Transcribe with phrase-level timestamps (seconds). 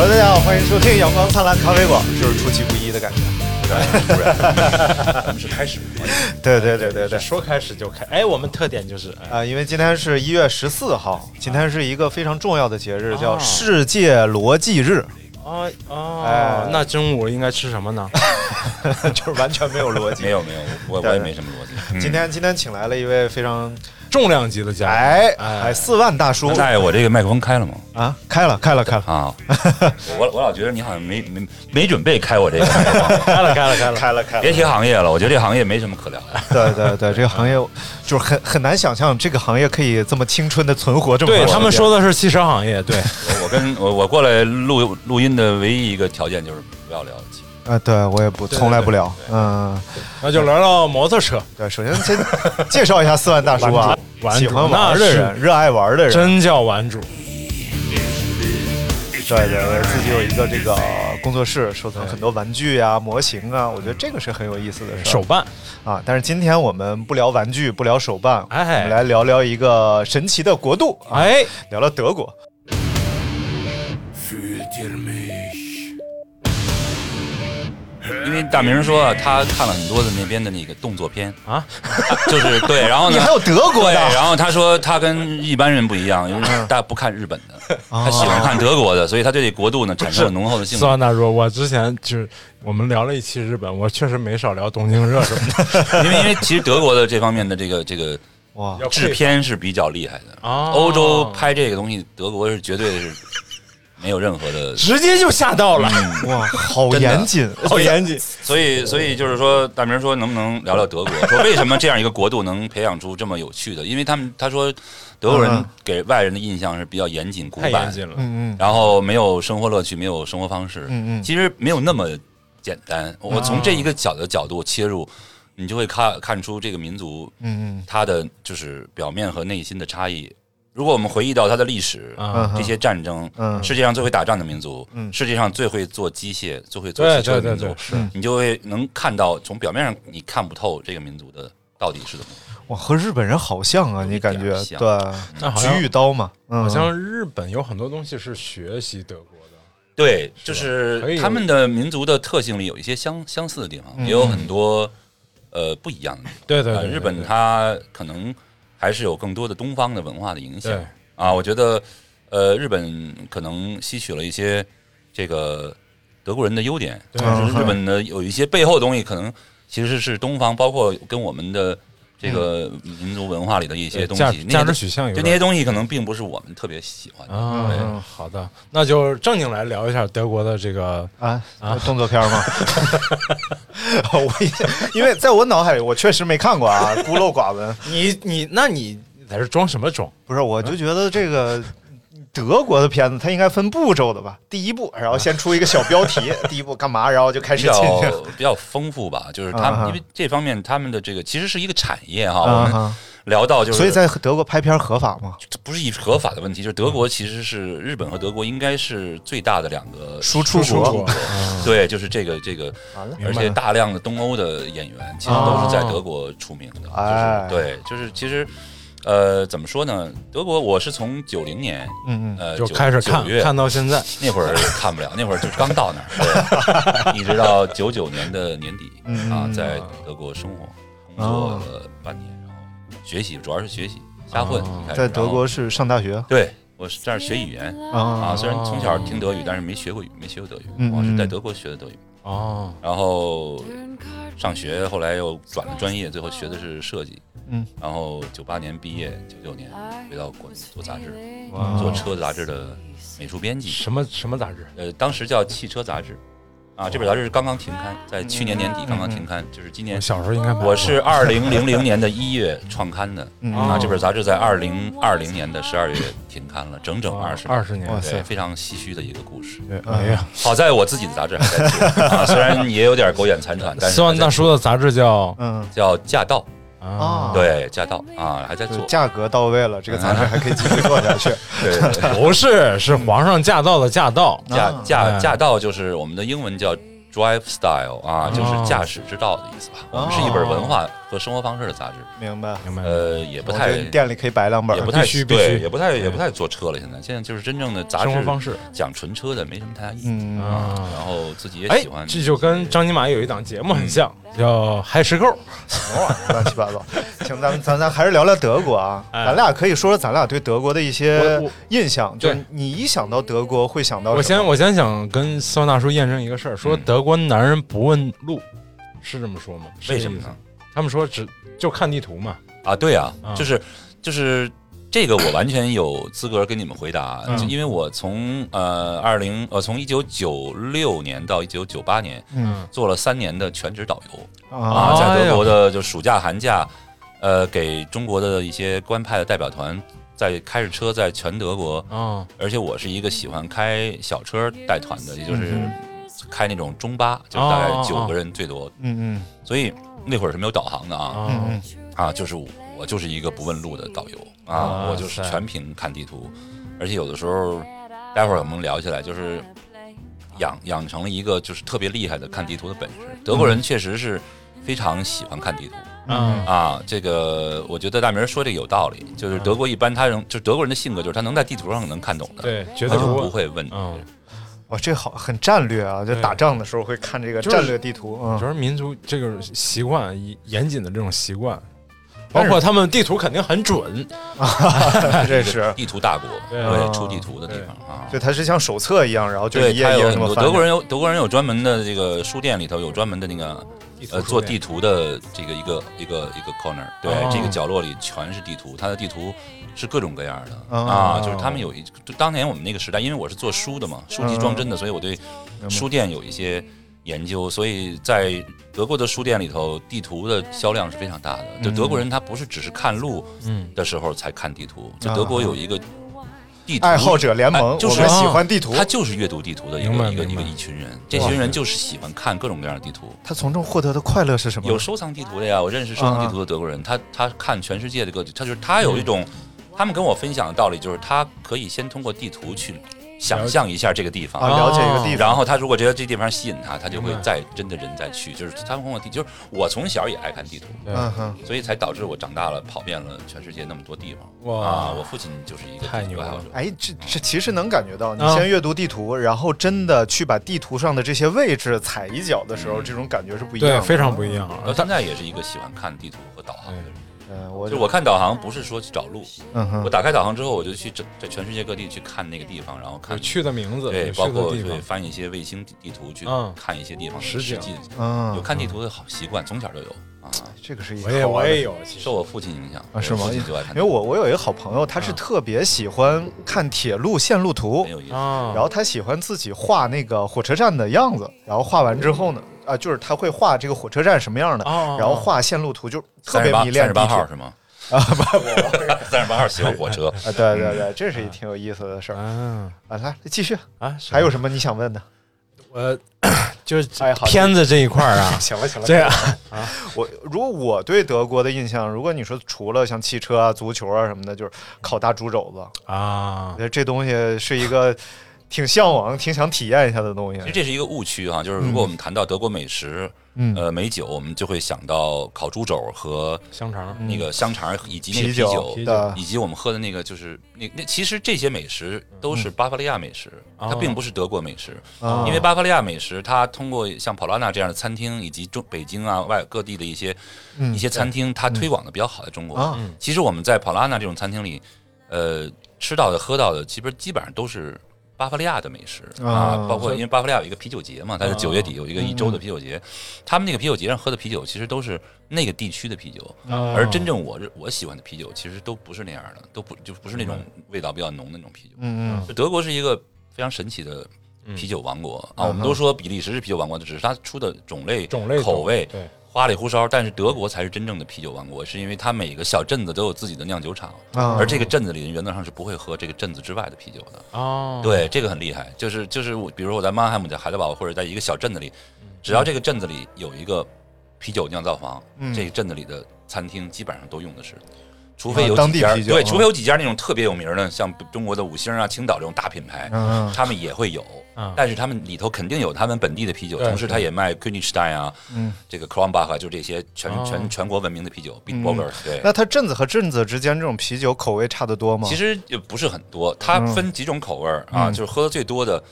[0.00, 3.20] 哈喽，大家好，欢迎收听阳光灿烂咖啡馆，就是出其不意的感觉？
[3.68, 3.76] 对
[5.26, 5.78] 我们是开始，
[6.42, 7.18] 对对对对对。
[7.18, 8.02] 说开始就开。
[8.08, 15.04] 哎，我们特点就是，哎啊、因为今天是一月十四号，今天是一个非常重要的节日，叫世界逻辑日，
[15.44, 18.08] 啊哦，哎那中午应该吃什么呢？
[19.12, 20.22] 就是完全没有逻辑。
[20.22, 21.74] 没有没有，我我也没什么逻辑。
[21.92, 23.70] 嗯今天今天请来了一位非常
[24.10, 27.74] 重量级的嘉宾，哎哎哎四万大叔大爷，我这个麦克风开了吗？
[27.94, 29.34] 啊，开了开了开了啊，
[30.18, 33.20] 我我老觉得你好像没没没准备开我这个麦克风。
[33.24, 33.96] 开了开了开了。
[33.96, 34.42] 开了开了。
[34.42, 36.40] 别提行业了，我觉得这行业没什么可聊的。
[36.50, 37.54] 对对对，这个行业
[38.04, 42.96] 就是很很难想象这个行业可以这么青春的存活这么对多年他们说的是汽车行业，对，
[43.40, 47.12] 我我跟我我过来录录音的唯一一个条件就是不要聊
[47.70, 47.74] 气。
[47.74, 49.80] 啊，对我也不从来不聊，嗯，
[50.20, 52.18] 那就聊聊摩托车，对，首先先
[52.68, 57.00] 介绍一下四万大叔啊，玩喜欢玩的人，热爱玩的人，真叫玩主。
[59.28, 60.76] 对对对，自己有一个这个
[61.22, 65.46] 工作室，收藏很多玩具啊、模型啊，我觉得这个是很有意思的事手办，
[65.84, 66.02] 啊。
[66.04, 72.28] 但是今天我们不聊玩具，不聊手办，哎我们来聊聊一个神奇的国度啊，哎，聊聊德国。
[78.42, 81.64] 为大明说啊他看了很多的那边的那个动作片啊，
[82.28, 84.14] 就是对，然后呢，你还有德国对，的？
[84.14, 90.80] 然后他说他跟一般人不一样，因为大不看日本的，他喜欢看德国的，所以他对这国度呢产生了浓厚的兴趣。
[90.80, 92.28] 四万大叔，我之前就是
[92.62, 96.04] 我们聊了一期日本，我确实没少聊东京热什么的。
[96.04, 98.18] 因为因为其实德国的这方面的这个这个
[98.54, 100.38] 哇，制片是比较厉害的。
[100.42, 103.12] 哦欧洲拍这个东西，德国是绝对是
[104.02, 104.74] 没有任何的。
[104.74, 105.88] 直接就吓到了，
[106.26, 108.18] 哇，好严谨，好严谨。
[108.18, 111.12] 所以，所以就是说，大明说能不能聊聊德国？
[111.28, 113.84] 说为什么这样一个国度能培养出这么有趣的？
[113.84, 114.72] 因为他们他说，
[115.18, 118.14] 德国人嗯给外人的印象是比较严谨、古板，太严谨了。
[118.18, 120.86] 嗯嗯然后没有生活乐趣，没有生活方式。
[120.88, 122.08] 嗯嗯其实没有那么
[122.62, 123.14] 简单。
[123.20, 125.08] 我从这一个小的角度切入，
[125.54, 130.30] 你就会看看出这个民族嗯它的就是表面和内心的差异。
[130.72, 132.14] 如果我们回忆到它的历史，
[132.56, 133.62] 这些战争，嗯。
[133.62, 135.12] 世界上最会打仗的民族，嗯。
[135.12, 138.08] 世界上最会做机械、最会做汽车对对的民族对，，是。
[138.14, 142.32] 你就会能看到从表面上你看不透这个民族的到底是怎么。
[142.68, 144.88] 哇，和日本人好像啊，你感觉对，
[145.40, 146.62] 那好像菊与刀嘛，嗯。
[146.62, 149.56] 好像日本有很多东西是学习德国的。
[149.96, 154.88] 对，就是他们的民族的特性里有一些相相似的地方，也有很多
[155.50, 156.36] 呃不一样的地方。
[156.46, 158.32] 对对对，呃日本它可能
[158.80, 160.72] 还是有更多的东方的文化的影响。
[161.14, 161.30] 啊。
[161.32, 161.80] 我觉得，
[162.30, 164.64] 呃，日本可能吸取了一些
[165.12, 165.76] 这个
[166.24, 167.20] 德国人的优点，对。
[167.22, 167.60] 但是嗯。
[167.60, 169.30] 日本的有一些背后的东西，可能
[169.68, 171.78] 其实是东方，包括跟我们的
[172.18, 177.34] 这个民族文化里的一些东西，那些价值取向有就那些东西可能并不是我们特别喜欢的。
[177.34, 177.78] 对。
[177.78, 181.42] 啊，好的，那就正经来聊一下德国的这个啊，
[181.84, 182.42] 动作片吗？
[184.12, 184.50] 我一
[184.94, 187.76] 因为在我脑海里，我确实没看过啊，孤陋寡闻。
[187.90, 190.10] 你你那你在这装什么装？
[190.26, 191.62] 不是，我就觉得这个
[192.32, 194.38] 德国的片子，它应该分步骤的吧？
[194.48, 198.10] 第一步，然后先出一个小标题，第一步干嘛，然后就开始进去。
[198.10, 202.94] 较比较丰富吧，就是他们因为这方面他们的这个其实是一个产业哈，我们啊哈
[203.24, 205.36] 聊到就是，所以在德国拍片合法吗？
[205.48, 210.64] 这不是一合法的问题，就是德国其实是日本和德国应该是最大的两个输出国。
[210.66, 211.06] 出国，
[211.64, 212.72] 对，就是这个这个，
[213.24, 217.46] 而且大量的东欧的演员其实都是在德国出名的，哎。
[217.50, 218.46] 就是对，就是其实
[219.04, 220.10] 呃怎么说呢？
[220.32, 222.36] 德国我是从九零年嗯嗯。
[222.38, 230.66] 呃就开始看看到现在，那会儿看不了，那会儿就刚到那儿， 对，一直到九九年的年底嗯啊，在德国生活
[231.16, 232.30] 工作了半年，
[233.04, 234.62] 学习，主要是学习瞎混
[234.94, 236.22] 在德国是上大学。
[236.28, 241.98] 对我是这儿学语言啊啊，虽然从小听德语，但是没学过语，没学过德语，嗯我是在嗯德国学的德语。
[242.22, 243.64] 哦，然后
[244.36, 247.20] 上学，后来又转了专业，最后学的是设计。
[247.48, 249.70] 嗯，然后九八年毕业，九九年
[250.08, 251.12] 回到国内做杂志，
[251.52, 252.76] 哇做车杂志的
[253.18, 253.68] 美术编辑。
[253.68, 254.66] 什么什么杂志？
[254.76, 256.16] 呃，当时叫汽车杂志，
[256.80, 269.60] 啊，这本杂志是刚刚停刊，在去年年底刚刚停刊，就是今年小时候应该我是二零零零年的一月创刊的，嗯啊，哦这本杂志在二零二零年的十二月停刊了，整整二十二十年对，非常唏嘘的一个故事。
[269.68, 276.42] 对哎呀，好在我自己的杂志还在做， 啊，虽然也有点苟延残喘，但是希望大叔的杂志叫嗯，叫驾到，
[276.80, 281.30] 啊，对，驾到啊，还在做，价格到位了，这个杂志还可以继续做下去。
[281.62, 284.42] 对 不是，是皇上驾到的驾到。
[284.48, 285.18] 驾啊驾哎。
[285.18, 286.74] 驾到就是我们的英文叫
[287.12, 289.76] drive style 啊，就是驾驶之道的意思吧。
[289.90, 292.56] 我们是一本文化和生活方式的杂志，明白。
[292.64, 292.84] 明白？
[292.84, 296.78] 呃，也不太店里可以摆两本也不太必须对，也不太也不太做车了。
[296.78, 300.02] 现在现在就是真正的杂志生活方式讲纯车的没什么太大意义。
[300.06, 305.26] 嗯，啊，然后自己也哎喜欢，，这就跟张金马有一档节目很像，叫《嗨石扣》。
[305.66, 306.84] 什么玩意儿，乱七八糟。
[307.26, 309.04] 行，咱们咱咱还是聊聊德国啊。
[309.10, 318.40] 哎咱俩可以说说咱俩对德国的一些印象，就你一想到德国会想到我先我先想跟斯文大叔验证一个事儿，说嗯德国男人不问路，
[319.02, 319.66] 是这么说吗？
[319.88, 320.28] 为什么呢？
[320.74, 321.26] 他们说只
[321.58, 322.36] 就看地图嘛。
[322.64, 323.60] 啊，对啊啊，就是
[324.02, 324.50] 就是
[324.90, 327.38] 这个，我完全有资格跟你们回答，嗯。
[327.38, 332.66] 就因为我从呃二零呃从一九九六年到一九九八年嗯。
[332.70, 334.56] 做了三年的全职导游。
[334.58, 334.68] 啊。
[334.68, 336.68] 啊，在德国的就暑假寒假，
[337.20, 339.80] 呃，给中国的一些官派的代表团
[340.14, 345.70] 在开着车在全德国，啊而且我是一个喜欢开小车带团的，也就是嗯。
[346.30, 349.22] 开那种中巴，就是大概九个人最多，嗯嗯。
[349.42, 349.72] 所以
[350.04, 351.28] 那会儿是没有导航的啊。
[351.28, 351.62] 嗯
[351.96, 352.46] 啊就是我
[352.78, 356.30] 我就是一个不问路的导游啊，哇我就是全凭看地图，
[356.78, 357.60] 而且有的时候，
[358.14, 359.44] 待会儿我们聊起来，就是
[360.38, 362.96] 养养成了一个就是特别厉害的看地图的本事。
[363.22, 364.18] 德国人确实是
[364.64, 365.74] 非常喜欢看地图。
[366.06, 373.68] 嗯啊，这个我觉得大明说这个有道理，就是德国一般他能，就是德国人的性格就是他能在地图上能看懂的，对，绝他就对不不会问。
[373.70, 374.00] 嗯，
[374.70, 376.04] 哇，这好很战略啊！
[376.04, 381.60] 就打仗的时候会看这个战略地图，嗯，主要是民族这个习惯严谨的这种习惯，
[382.32, 384.06] 包括他们地图肯定很准。
[385.26, 388.06] 这是，地图大国，对对，出地图的地方啊。
[388.12, 390.18] 就它是像手册一样，然后就对，一页一页他有很。
[390.18, 393.66] 多德国人有德国人有专门的这个书店里头有专门的那个
[394.12, 399.34] 呃做地图的这个一个一个一个 corner，对，哦这个角落里全是地图，它的地图
[399.80, 405.18] 是各种各样的哦啊，就是他们有一就当年我们那个时代，因为我是做书的嘛，书籍装帧的，所以我对
[405.70, 406.62] 书店有一些
[407.04, 411.44] 研究，所以在德国的书店里头，地图的销量是非常大的。
[411.62, 415.78] 就德国人他不是只是看路嗯，的时候才看地图，就德国有一个
[416.66, 418.72] 地图爱好者联盟，哎就是喜欢地图。
[418.76, 423.12] 他就是阅读地图的一个一个一个一群人，这群人就是喜欢看各种各样的地图。
[423.24, 424.68] 他从中获得的快乐是什么？
[424.68, 429.24] 有收藏地图的呀，我认识收藏地图的德国人，他他看全世界的各地，他就是他有一种，
[429.80, 432.74] 他们跟我分享的道理就是，他可以先通过地图去
[433.18, 434.50] 想象一下这个地啊，方。
[434.50, 444.52] 了解一个地方，然后他如果觉得这地方吸引他，他就会再真的人再去，就是他们通过地，就是我从小也爱看地图，嗯哼，所以才导致我长大了跑遍了全世界那么多地方。
[444.52, 446.50] 哇啊，我父亲就是一个太牛了地图爱好者。
[446.52, 454.46] 哎，这这其实能感觉到，你啊先阅读地图，然后真的去把地图上的这些位置踩一脚的时候，嗯这种感觉是不一样对，非常不一样。
[454.62, 456.92] 到现在也是一个喜欢看地图和导航的人。
[457.30, 469.88] 嗯，我就是我看导航不是说去找路，嗯哼我，打开导航之后，我就去这在全世界各地去看那个地方，然后看有去的名字，对，包括对翻一些卫星地地图去嗯看一些地方实际，嗯，有看地图的好习惯，从小就有
[470.20, 470.28] 啊，
[470.62, 478.14] 这个是一个我也好玩的我也有，受我父亲影响啊是吗因为我我有一个好朋友，他是啊特别喜欢看铁路线路图很，有意思。
[478.14, 487.52] 啊，然后他喜欢自己画那个火车站的样子，然后画完之后呢，啊，就是他会画这个火车站什么样的，哦然后画线路图，就特别迷恋三十八号是吗？
[487.90, 488.22] 啊，不，
[489.10, 490.06] 三十八号喜欢火车。
[490.24, 492.96] 啊，对对对，这是一挺有意思的事儿啊啊。
[492.98, 495.02] 来继续，啊，还有什么你想问的？
[495.72, 495.98] 我
[496.64, 499.08] 就是哎片子这一块儿啊， 行了行了，这样
[499.50, 504.50] 啊我如果我对德国的印象，如果你说除了像汽车啊、足球啊什么的，就是
[504.80, 505.60] 烤大猪肘子，
[505.92, 507.94] 啊我觉，得这东西是一个
[508.50, 510.40] 挺向往、挺想体验一下的东西。
[510.40, 510.52] 其实。
[510.52, 513.54] 这是一个误区哈，就是如果我们谈到德国美食，嗯。
[513.54, 516.96] 呃，美酒，我们就会想到烤猪肘和香肠。
[517.06, 524.76] 那个香肠以及那个啤酒的以及我们喝的那个就是那那其实这些美食都是巴伐利亚美食，它哦并不是德国美食。
[524.98, 530.14] 啊因为巴伐利亚美食，它通过像跑拉纳这样的餐厅，以及中北京啊外各地的一些、
[530.58, 530.74] 嗯。
[530.74, 532.56] 一些餐厅，它推广的比较好，在中国。
[532.58, 534.60] 啊其实我们在跑拉纳这种餐厅里，
[535.08, 537.80] 呃，吃到的、喝到的，其实基本上都是
[538.20, 542.78] 巴伐利亚的美食啊啊，包括因为巴伐利亚有一个啤酒节嘛，它是九月底有一个一周的啤酒节，
[543.24, 551.76] 他们那个啤酒节上喝的啤酒其实都是那个地区的啤酒，哦而真正我我喜欢的啤酒其实都不是那样的，都不就不是那种味道比较浓的那种啤酒。
[551.78, 552.94] 嗯嗯德国是一个
[553.32, 554.06] 非常神奇的
[554.56, 559.08] 啤酒王国啊，我们都说比利时是啤酒王国，只是它出的种类、种类口味对。
[559.32, 564.34] 花里胡哨，但是德国才是真正的啤酒王国，是因为它每个小镇子都有自己的酿酒厂，啊。
[564.36, 567.38] 而这个镇子里人原则上是不会喝这个镇子之外的啤酒的。
[567.38, 571.72] 哦，对，这个很厉害，就是就是我，比如说我在曼海姆、在海德堡或者在一个小镇子里，
[572.20, 573.64] 只要这个镇子里有一个
[574.18, 575.32] 啤酒酿造房，嗯。
[575.32, 577.54] 这个镇子里的餐厅基本上都用的是。
[578.20, 584.04] 除非有几家，对，地啤酒啊除非有几家那种特别有名的，像中国的五星啊、青岛这种大品牌，嗯他们也会有
[584.36, 590.22] 嗯，但是他们里头肯定有他们本地的啤酒，对同时他也卖 Kunigstein 啊，嗯，这个 Kronbach 啊，就这些全哦。
[590.26, 592.20] 全全国闻名的啤酒 b i t b o g e r 对。
[592.22, 595.08] 那它镇子和镇子之间这种啤酒口味差得多吗？
[595.08, 597.92] 其实也不是很多，它分几种口味儿啊，嗯。
[597.94, 598.82] 就是喝的最多的，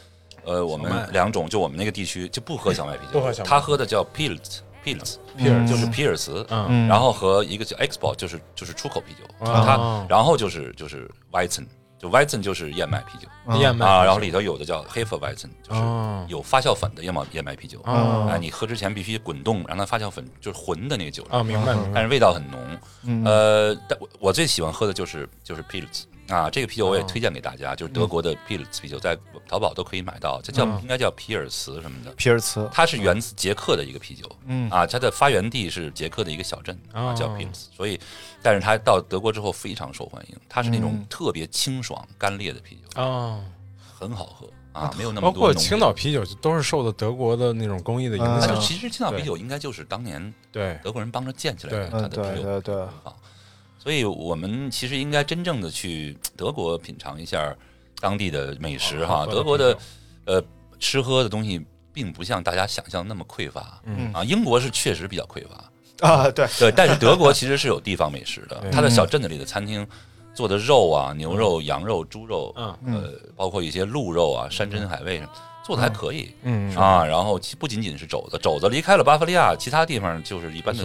[0.44, 4.61] 呃，我们两种，就我们那个地区就不喝小麦啤酒，不喝小麦他喝的叫 Pils
[4.95, 6.66] Pils，皮尔就是皮尔茨，嗯。
[6.68, 9.62] 嗯然后和一个叫 Export，就是就是出口啤酒，哦。
[9.64, 11.66] 它然后就是就是 Weizen，
[11.99, 13.28] 就 Weizen 就是燕麦啤酒
[13.59, 16.25] 燕麦啊，然后里头有的叫 Hefe Weizen，就是哦。
[16.28, 18.28] 有发酵粉的燕麦燕麦啤酒，哦。
[18.30, 22.61] 啊，你喝之前必须滚动，让它发酵粉就是浑的那个酒，啊，明白，但是味道很浓。
[23.04, 23.25] 嗯。
[23.25, 27.06] 呃，但我我最喜欢喝的就是就是 Pils 啊，这个啤酒我也哦。
[27.08, 29.16] 推荐给大家，就是德国的 Pils 啤酒，在
[29.49, 30.78] 淘宝都可以买到，这叫嗯。
[30.82, 32.11] 应该叫皮尔茨什么的。
[32.12, 34.68] 皮尔茨，它是源自捷克的一个啤酒，嗯。
[34.70, 37.14] 啊，它的发源地是捷克的一个小镇啊，哦。
[37.16, 37.99] 叫 Pils，所以，
[38.42, 41.06] 但是它到德国之后非常受欢迎，它是那种嗯。
[41.08, 43.40] 特别清爽干裂的啤酒，啊，
[43.99, 45.92] 很好喝啊，没有那么多包括青岛。
[45.92, 51.90] 啤酒都是受的德国的那种工艺的影啊响其实青岛啤酒应该就是当年对，德国人帮着建起来的，对。
[51.90, 52.87] 它的嗯，对啤酒对对。
[53.78, 57.54] 所以我们其实应该真正的去德国品尝一下
[58.00, 59.25] 当地的美食哈。
[59.25, 59.78] 德国的
[60.26, 60.42] 呃
[60.78, 64.12] 吃喝的东西并不像大家想象那么匮乏，嗯。
[64.12, 69.87] 啊，英国是确实比较匮乏，啊，对，对，但是德国其实是有地方美食的，它的小镇子里的餐厅
[70.35, 72.76] 做的肉啊，牛肉、羊肉、猪肉，嗯。
[72.94, 75.30] 呃，包括一些鹿肉啊、山珍海味什么，
[75.68, 76.34] 做的还可以。
[76.44, 80.82] 嗯啊，然后其不仅仅是肘子，肘子离开了巴伐利亚，其他地方就是一般的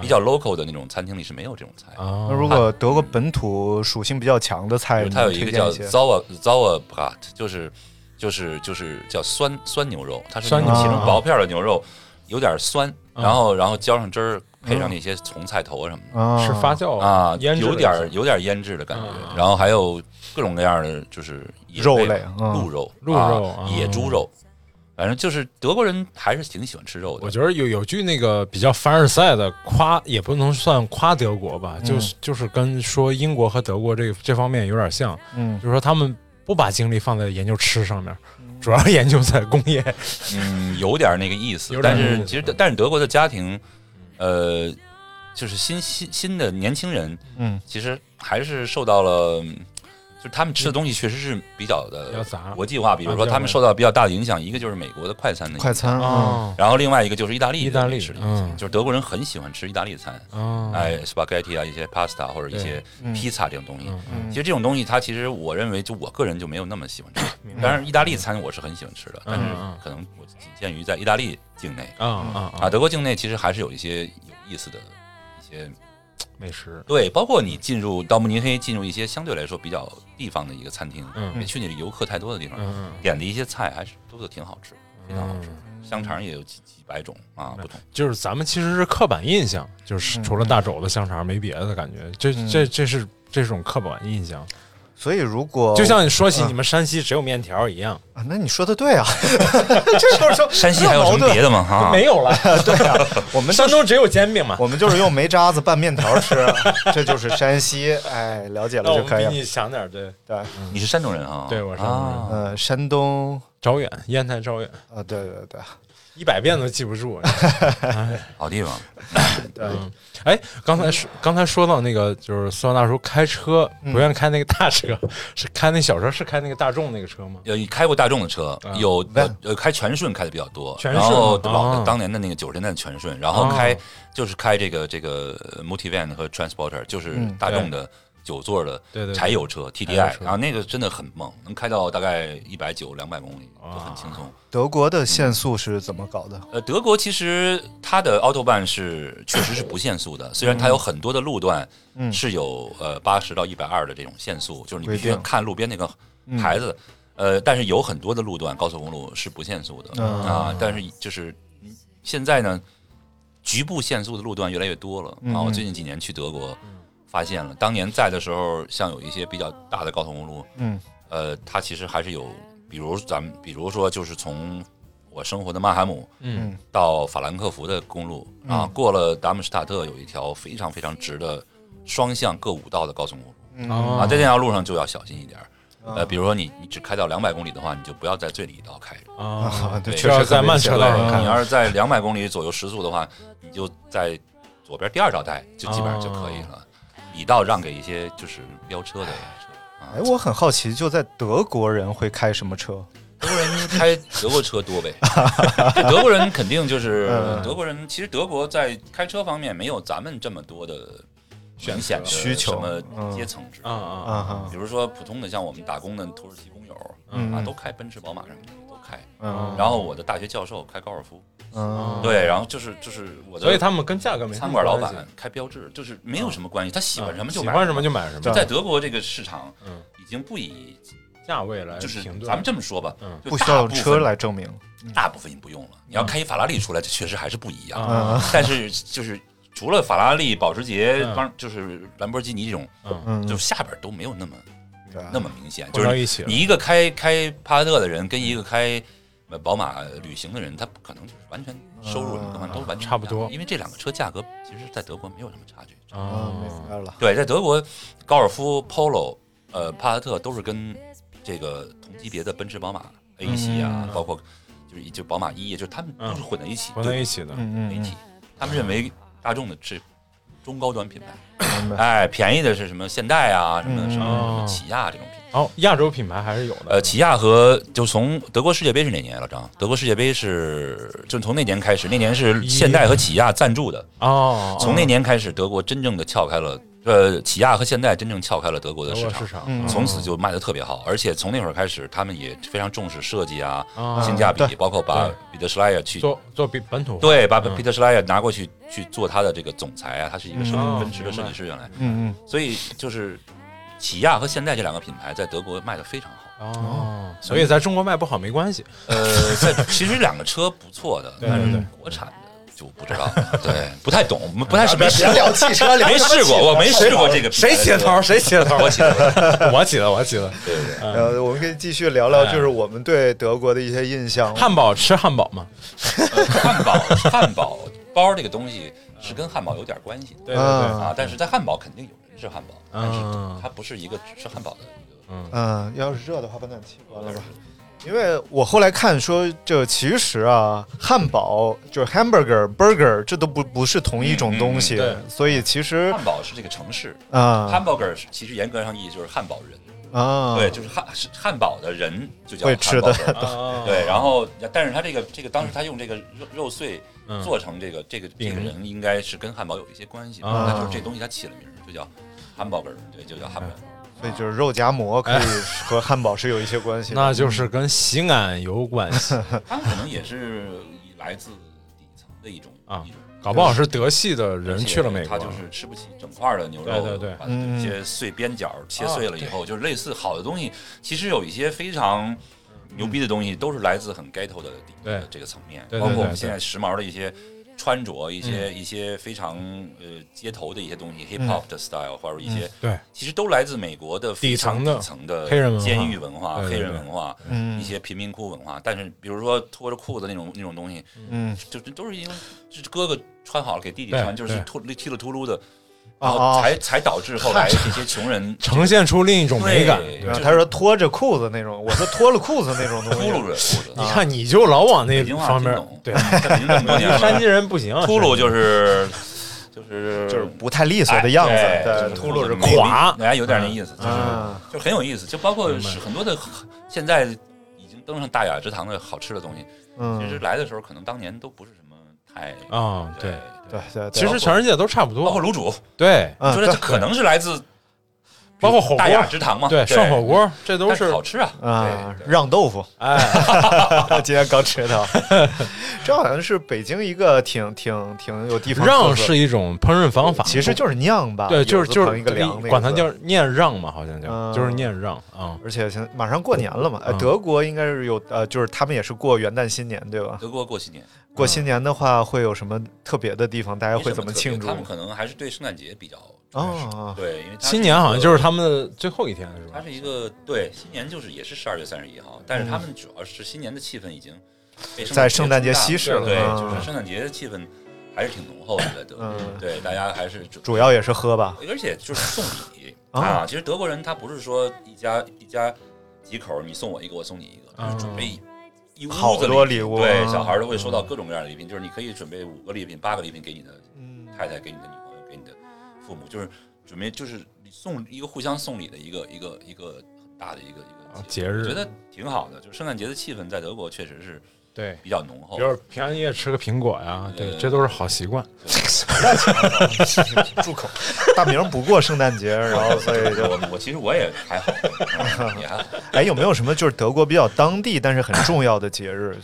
[0.00, 7.72] 比较 local 的那种餐厅里是没有这种菜那，如果德国本土属性比较强的菜，它有一个叫你能推荐些 Zauer Zauer Brat，就是
[8.18, 11.82] 就是就是叫酸酸牛肉，它是酸那种切成薄片儿的牛肉，
[12.26, 20.02] 有点酸，啊然后然后浇上汁儿，配上那些葱菜头什么的啊是发酵啊，腌制有点儿有点儿腌制的感觉啊，然后还有
[20.34, 21.48] 各种各样的就是
[21.82, 22.52] 肉类嗯。
[22.52, 24.30] 鹿肉、鹿肉野猪肉，
[24.96, 27.26] 反正就是德国人还是挺喜欢吃肉的。
[27.26, 27.30] 我。
[27.30, 31.84] 觉得有有句那个比较凡尔赛的夸，也不能算夸德国吧，嗯。
[31.84, 35.58] 就是就是跟说英国和德国这这方面有点像，嗯。
[35.60, 38.16] 就是说他们不把精力放在研究吃上面，
[38.60, 39.84] 主要研究在工业。
[40.34, 41.78] 嗯，有点那个意思。
[41.82, 43.58] 但是其实，但是德国的家庭，
[44.16, 44.72] 呃，
[45.34, 47.60] 就是新新新的年轻人，嗯。
[47.66, 49.56] 其实还是受到了，嗯
[50.16, 52.96] 就是他们吃的东西确实是比较的比较杂国际化。
[52.96, 56.00] 比如说，他们受到比较大的影响，一个就是美国的快餐的快餐，嗯。
[56.00, 56.54] 哦。
[56.56, 58.20] 然后另外一个就是意大利的意大利式的
[58.56, 63.12] 就是德国人很喜欢吃意大利餐，哦，哎，spaghetti 啊，一些 pasta 或者一些嗯。
[63.12, 63.86] 披萨这种东西。
[64.28, 67.22] 其实这种东西，它其实我认为，就我个人就没有那么喜欢吃。
[67.60, 69.44] 当然，意大利餐我是很喜欢吃的，但是
[69.82, 71.88] 可能我仅限于在意大利境内。
[71.98, 74.10] 啊啊啊，德国境内其实还是有一些有
[74.48, 75.70] 意思的一些
[76.38, 84.74] 美食，对，包括你进入到慕尼黑，进入一些相对来说比较地方的一个餐厅，嗯别去那里游客太多的地方，嗯点的一些菜还是都是挺好吃，
[85.08, 85.48] 非常好吃。
[85.48, 85.56] 嗯
[85.86, 87.78] 香肠也有几几百种啊，不同。
[87.92, 94.44] 就是咱们其实是刻板印象，就是除了大肘子、香肠没别的感觉，这嗯这这是这种刻板印象，
[94.98, 99.04] 所以如果就像你说起你们山西只有面条一样，啊，那你说的对啊，
[99.86, 101.62] 这 就是说 山西还有什么别的吗？
[101.68, 102.34] 哈， 没有了，
[102.64, 102.96] 对啊，
[103.32, 104.56] 我们山东只有煎饼嘛。
[104.58, 106.34] 我们就是用煤渣子拌面条吃，
[106.94, 109.30] 这就是山西，哎，了解了就可以了。
[109.30, 110.38] 你想点，对，对，
[110.72, 111.46] 你是山东人啊？
[111.48, 112.14] 对我是山东人。
[112.16, 112.28] 啊。
[112.30, 113.40] 呃，山东。
[113.58, 115.60] 招远，烟台招远，啊，对对对，
[116.16, 117.20] 一百遍都记不住。
[118.36, 118.72] 好地方。
[119.54, 119.90] 对，嗯，
[120.24, 124.98] 哎，刚才说刚才说到那个，就是孙大叔开车嗯不愿意开那个大车，
[125.34, 127.40] 是开那小车，是开那个大众那个车吗？
[127.44, 129.04] 有开过大众的车啊，有
[129.42, 133.76] 呃开全顺开的比较多，全然后老当年的那个九十年代的全顺，然后开哦
[134.12, 137.88] 就是开这个这个呃 multivan 和 transporter，就是嗯大众的
[138.26, 138.82] 九座的
[139.14, 144.28] 柴油车柴油 TDI，然后那个真的很猛，能开到大概一百九两百公里，都很轻松。
[144.50, 146.40] 德国的限速是怎么搞的？
[146.50, 151.66] 呃，德国其实它的 autobahn 是确实是不限速的，虽然它有很多的路段
[152.12, 155.88] 是有呃八十到一百二的这种限速，就是你必须要看路边那个
[156.36, 156.76] 牌子，
[157.14, 160.04] 呃，但是有很多的路段高速公路是不限速的。
[160.04, 160.52] 啊。
[160.58, 161.32] 但是就是
[162.02, 162.60] 现在呢，
[163.42, 165.10] 局部限速的路段越来越多了。
[165.32, 165.42] 啊。
[165.42, 166.56] 我最近几年去德国，
[167.06, 167.54] 发现了。
[167.54, 172.28] 当年在的时候，像有一些比较大的高速公路，嗯，呃，它其实还是有，
[172.68, 174.64] 比如咱们比如说就是从。
[175.08, 181.42] 我生活的曼海姆，嗯，到法兰克福的公路啊，过了达姆施塔特有一条非常非常直的
[181.86, 185.40] 双向各五道的高速公路，啊，在这条路上就要小心一点。
[185.86, 188.94] 呃，比如说你你只开到两百公里的话，你就不要在最里一道开。
[188.94, 191.18] 着啊，对，确实在慢车道上开。
[191.20, 193.08] 你要是在两百公里左右时速的话，
[193.40, 194.20] 你就在
[194.62, 196.65] 左边第二道带就基本上就可以了，
[197.16, 199.48] 里道让给一些就是飙车的车。
[199.80, 202.84] 哎，我很好奇，就在德国人会开什么车？
[203.18, 204.92] 德国人开德国车多呗，
[205.88, 207.08] 德国人肯定就是
[207.42, 207.88] 德国人。
[207.88, 210.74] 其实德国在开车方面没有咱们这么多的
[211.66, 214.48] 明显的需求，什么阶层制啊啊啊！
[214.50, 216.74] 比如说普通的像我们打工的土耳其工友
[217.34, 218.52] 啊，都开奔驰、宝马什么的
[218.86, 219.00] 都开。
[219.56, 221.22] 然后我的大学教授开高尔夫，
[222.02, 228.32] 对，然后就是就是我的，所以他们跟价格没餐馆老板开标志，就是没有什么关系，他喜欢什么就喜欢什么就买什么。
[228.32, 229.52] 在德国这个市场，
[229.98, 230.78] 已经不以。
[231.26, 234.48] 价位来就是咱们这么说吧，不需要用车来证明，
[234.94, 235.70] 大部分你不用了。
[235.88, 238.22] 你要开一法拉利出来，这确实还是不一样。
[238.32, 239.20] 但是就是
[239.52, 244.36] 除了法拉利、保时捷，当就是兰博基尼这种，就下边都没有那么
[245.12, 245.70] 那么明显。
[245.72, 248.82] 就是你一个开开帕萨特的人，跟一个开
[249.42, 253.28] 宝马旅行的人，他不可能就是完全收入什么都完全差不多。
[253.30, 255.76] 因为这两个车价格，其实在德国没有什么差距。
[255.96, 256.32] 啊。
[256.98, 257.62] 对，在德国，
[258.04, 259.16] 高尔夫、Polo、
[259.52, 260.76] 呃，帕萨特都是跟
[261.24, 262.86] 这个同级别的奔驰、宝马
[263.18, 264.20] A 系啊，包括
[264.70, 267.94] 就是就宝马一，就是他们都是混在一起，混在一起的媒体，
[268.38, 269.80] 他们认为大众的是
[270.46, 275.40] 中高端品牌，哎，便宜的是什么现代啊，什么什么什么起亚这种品牌。
[275.40, 276.66] 哦，亚洲品牌还是有的。
[276.68, 279.26] 呃，起亚和就从德国世界杯是哪年老？
[279.26, 284.56] 张，德国世界杯是就从那年开始，那年是现代和起亚赞助的哦。
[284.60, 286.56] 从那年开始，德国真正的撬开了。
[286.86, 290.84] 呃，起亚和现代真正撬开了德国的市场，从此就卖的特别好。
[290.86, 293.66] 而且从那会儿开始，他们也非常重视设计啊，
[294.00, 303.18] 性价比，包括把彼得施莱尔去做做本本土，对，把彼得施莱尔拿过去去做他的这个总裁啊，他是一个设计奔驰的设计师原来，嗯嗯，所以就是
[303.80, 308.64] 起亚和现代这两个品牌在德国卖的非常好哦，所以在中国卖不好没关系。
[308.86, 312.12] 呃，在其实两个车不错的， 但是国产。
[312.56, 313.06] 就不知道，
[313.44, 317.30] 对，不太懂，不太是没聊汽车， 没试过，我没试过这个。
[317.30, 318.00] 谁起的头？
[318.00, 318.56] 谁起的头？
[318.56, 320.32] 我起的， 我起的，我起的。
[320.46, 320.80] 对对。
[320.80, 324.34] 呃，我们可以继续聊聊，就是我们对德国的一些印象。
[324.34, 325.46] 汉堡吃汉堡吗？
[326.42, 326.72] 汉堡，
[327.10, 327.58] 汉堡
[327.92, 330.16] 包这个东西是跟汉堡有点关系。
[330.24, 330.94] 对对对啊！
[330.96, 332.98] 但是在汉堡肯定有人吃汉堡，但是
[333.42, 334.72] 它不是一个吃汉堡的一个。
[335.32, 337.20] 嗯，要是热的话，把暖气关了吧。
[337.84, 346.96] 因为我后来看说，这其实啊，汉堡就是 hamburger burger，这都不不是同一种东西，所以其实汉堡是这个城市。
[347.10, 349.58] 啊，hamburger 其实严格上意义就是汉堡人。
[349.92, 352.92] 啊，对，就是汉是汉堡的人就叫会吃的，
[353.64, 356.82] 对，然后但是他这个这个当时他用这个肉肉碎
[357.22, 361.88] 做成这个这个这个人应该是跟汉堡有一些关系，那就是这东西他起了名就叫
[362.36, 363.48] hamburger，对，就叫汉堡。
[364.00, 365.24] 所以就是肉夹馍可以
[365.64, 369.14] 和汉堡是有一些关系， 那就是跟西安有关系。
[369.48, 370.48] 他们可能也是
[370.98, 371.30] 来自
[371.78, 372.84] 底层的一种啊，
[373.22, 382.14] 搞不好是德系的人去了美国，他就是吃不起整块的牛肉，对对对，把一些碎边角切碎了以后，就是类似好的东西，其实有一些非常
[382.76, 387.12] 牛逼的东西，都是来自很 ghetto 的这个层面，包括我们现在时髦的一些。
[387.56, 389.36] 穿着一些一些非常
[389.80, 394.76] 呃街头的一些东西，hip hop 的 style 或者一些对，其实都来自美国的底层的。
[394.76, 397.16] 底层的黑人监狱文化、黑人文化，
[397.58, 398.60] 一些贫民窟文化。
[398.62, 402.14] 但是比如说脱着裤子那种那种东西，嗯，就都是因为
[402.50, 405.40] 就是哥哥穿好了给弟弟穿，就是秃剃了秃噜的。
[405.98, 409.80] 然后才才导致后来这些穷人 呈现出另一种美感。
[410.22, 413.08] 他说脱着裤子那种，我说脱了裤子那种东西。
[413.10, 415.58] 秃噜着裤子，你看你就老往那方面。
[415.82, 415.94] 对，
[416.98, 417.74] 山西人不行。
[417.86, 418.86] 秃噜就是
[419.54, 421.32] 就是就是不太利索的样子。
[421.34, 423.88] 对，秃噜着垮，哎，有点那意思，就是
[424.52, 425.06] 就很有意思。
[425.06, 425.48] 就包括
[425.82, 426.16] 很多的
[426.68, 427.04] 现在
[427.56, 429.46] 已经登上大雅之堂的好吃的东西，
[430.00, 431.76] 其实来的时候可能当年都不是什么
[432.14, 433.12] 太啊，对。
[433.12, 433.18] 对
[433.50, 435.54] 对，其实全世界都差不多，包括卤煮。
[435.76, 437.42] 对，觉得这可能是来自
[438.38, 442.98] 包括火锅大雅之堂嘛，对，涮火锅这都是好吃啊啊，让豆腐，哎，
[444.04, 444.86] 今天刚吃的，
[445.82, 448.66] 这好像是北京一个挺挺挺有地方。
[448.66, 455.38] 让是一种烹饪方法，其实就是酿吧，对，就是就是一个凉，管它叫念让嘛，好像叫就是念让啊。
[455.44, 460.18] 而且现马上过年了嘛，呃，德国应该是有呃，就是他们也是过元旦新年，对吧？
[460.20, 463.58] 德国过新年，过新年的话会有什么特别的地方？
[463.58, 464.46] 大家会怎么庆祝？
[464.46, 465.96] 他们可能还是对圣诞节比较。
[466.32, 469.52] 哦，对，因为新年好像就是他们的最后一天，是吧？
[469.54, 474.12] 它是一个对新年就是也是十二月三十一号，但是他们主要是新年的气氛已经
[474.92, 477.46] 在圣诞节稀释了，对，就是圣诞节的气氛
[477.94, 483.24] 还是挺浓厚的，在德，对，大家还是主要也是喝吧，而且就是送礼 啊。
[483.26, 485.54] 其实德国人他不是说一家一家
[486.02, 488.18] 几口，你送我一个，我送你一个，就是准备
[488.74, 493.50] 一好多礼物，对，小孩都会收到各种各样的礼品，就是你可以准备五个礼品、八个礼品给你的
[494.18, 494.74] 太太、给你的女
[495.86, 496.28] 父母，就是。
[496.68, 499.84] 准备就是送一个互相送礼的一个一个一个很
[500.18, 502.40] 大的一个一个节日，我觉得挺好的。
[502.40, 504.20] 就是圣诞节的气氛在德国确实是
[504.52, 505.36] 对比较浓厚。
[505.36, 508.26] 比如平安夜吃个苹果呀，对，这都是好习惯。
[510.42, 510.68] 住口！
[511.14, 514.52] 大明不过圣诞节，然后所以就我我其实我也还好，
[515.38, 515.64] 也还好。
[515.92, 519.16] 哎，有没有什么就是德国比较当地但是很重要的节日？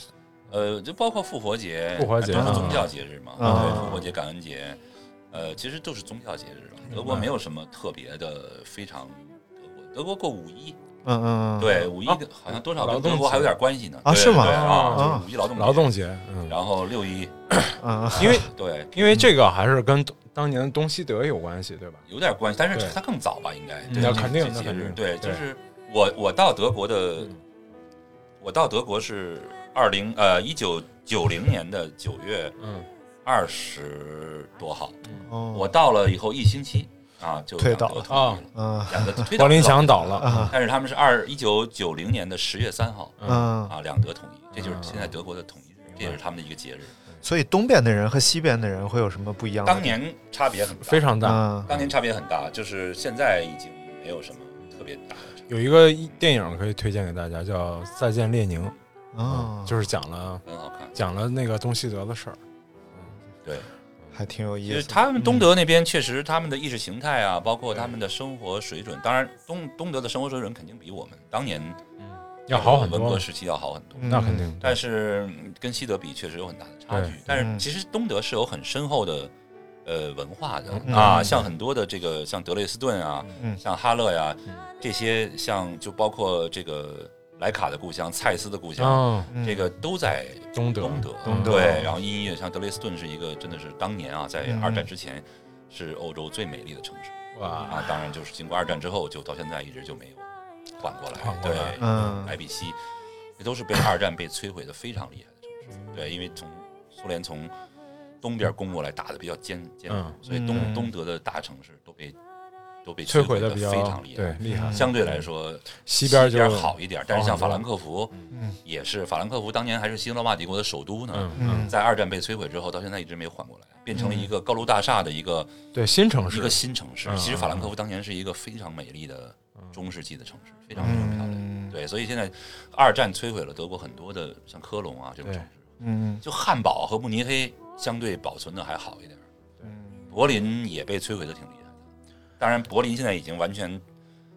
[0.52, 4.78] 呃，就包括复活节，复活节宗教节日嘛，对，复活节、感恩节。
[5.32, 6.80] 呃，其实都是宗教节日了。
[6.94, 9.08] 德国没有什么特别的，非常
[9.62, 9.94] 德国。
[9.94, 13.98] 德国过五一，嗯嗯，对，五一好像多少跟德国还有点关系呢。
[14.04, 14.44] 啊，是吗？
[14.46, 16.14] 啊，五一劳动劳动节，
[16.50, 17.26] 然后六一，
[17.82, 21.98] 嗯，因为对，因为这个还是跟当年东西德有关系，对吧？
[22.08, 23.82] 有点关系，但是它更早吧，应该。
[23.90, 24.92] 那肯定，那肯定。
[24.94, 25.56] 对，就是
[25.94, 27.26] 我我到德国的，
[28.42, 29.40] 我到德国是
[29.74, 32.82] 二零呃一九九零年的九月，嗯。
[33.24, 34.90] 二十多号，
[35.54, 36.88] 我到了以后一星期
[37.20, 38.04] 啊，就推倒了。
[38.54, 43.68] 啊，两个 推柏林墙倒了，但是他们是二一九九零年的十月三号，嗯。
[43.68, 46.80] 啊，两德统一，这就是现在德国的统一日，这也是他们的一个节日。
[47.20, 49.64] 所以东边的人和西边的人会有什么不一样？
[49.64, 53.70] 当年差别很大，非常大，当年差别很大，就是现在已经
[54.02, 54.40] 没有什么
[54.76, 55.16] 特别大的。
[55.46, 58.68] 有一个电影可以推荐给大家，叫《再见列宁》，
[59.20, 62.36] 啊，就是讲了很好看，讲了那个东西德的事儿。
[63.44, 63.58] 对，
[64.12, 64.86] 还挺有意思。
[64.88, 71.60] 他们东德那边确实，他们的意识形态啊，包括他们的生活水准，当然东东德的生活水准肯定比我们当年
[72.46, 73.98] 要好很多，文革时期要好很多。
[74.00, 74.58] 那肯定。
[74.60, 75.28] 但是
[75.58, 77.12] 跟西德比，确实有很大的差距。
[77.26, 79.30] 但是其实东德是有很深厚的
[79.86, 83.24] 呃文化的啊，像很多的这个像德累斯顿啊，
[83.58, 84.36] 像哈勒呀
[84.80, 87.10] 这些，像就包括这个。
[87.42, 90.24] 莱卡的故乡，蔡司的故乡，这个都在
[90.54, 90.82] 东德。
[91.24, 91.82] 东德，对。
[91.82, 95.20] 然后音乐像德累斯顿是一个，真的是当年啊，在二战之前
[95.68, 97.10] 是欧洲最美丽的城市。
[97.40, 97.48] 哇！
[97.48, 100.16] 啊，当然就是经过二战之后，就到现在一直就没有
[100.80, 101.40] 缓过来。
[101.42, 101.56] 对，
[102.28, 102.72] 莱比锡，
[103.36, 105.96] 这都是被二战被摧毁的非常厉害的城市。
[105.96, 106.48] 对，因为从
[106.88, 107.50] 苏联从
[108.20, 111.72] 东边攻过来，打的比较坚坚固，所以东东德的大城市
[112.84, 113.04] 都被。
[113.04, 114.72] 摧毁的非常厉害，对厉害。
[114.72, 115.52] 相对来说，
[115.84, 118.10] 西边就好一点，但是像法兰克福，
[118.64, 121.30] 也是法兰克福当年还是西罗马帝国的首都呢。
[121.68, 127.08] 在二战被摧毁之后，到现在一直没有缓过来，变成了一个高楼大厦的一个对新城市，一个新城市。
[127.16, 129.34] 其实法兰克福当年是一个非常美丽的
[129.72, 131.70] 中世纪的城市，非常非常漂亮。
[131.70, 132.30] 对，所以现在
[132.76, 135.48] 二战摧毁了德国很多的像科隆啊这种城市，
[135.80, 139.18] 嗯，就汉堡和慕尼黑相对保存的还好一点。
[140.10, 141.42] 柏林也被摧毁的挺。
[142.42, 143.80] 当然，柏林现在已经完全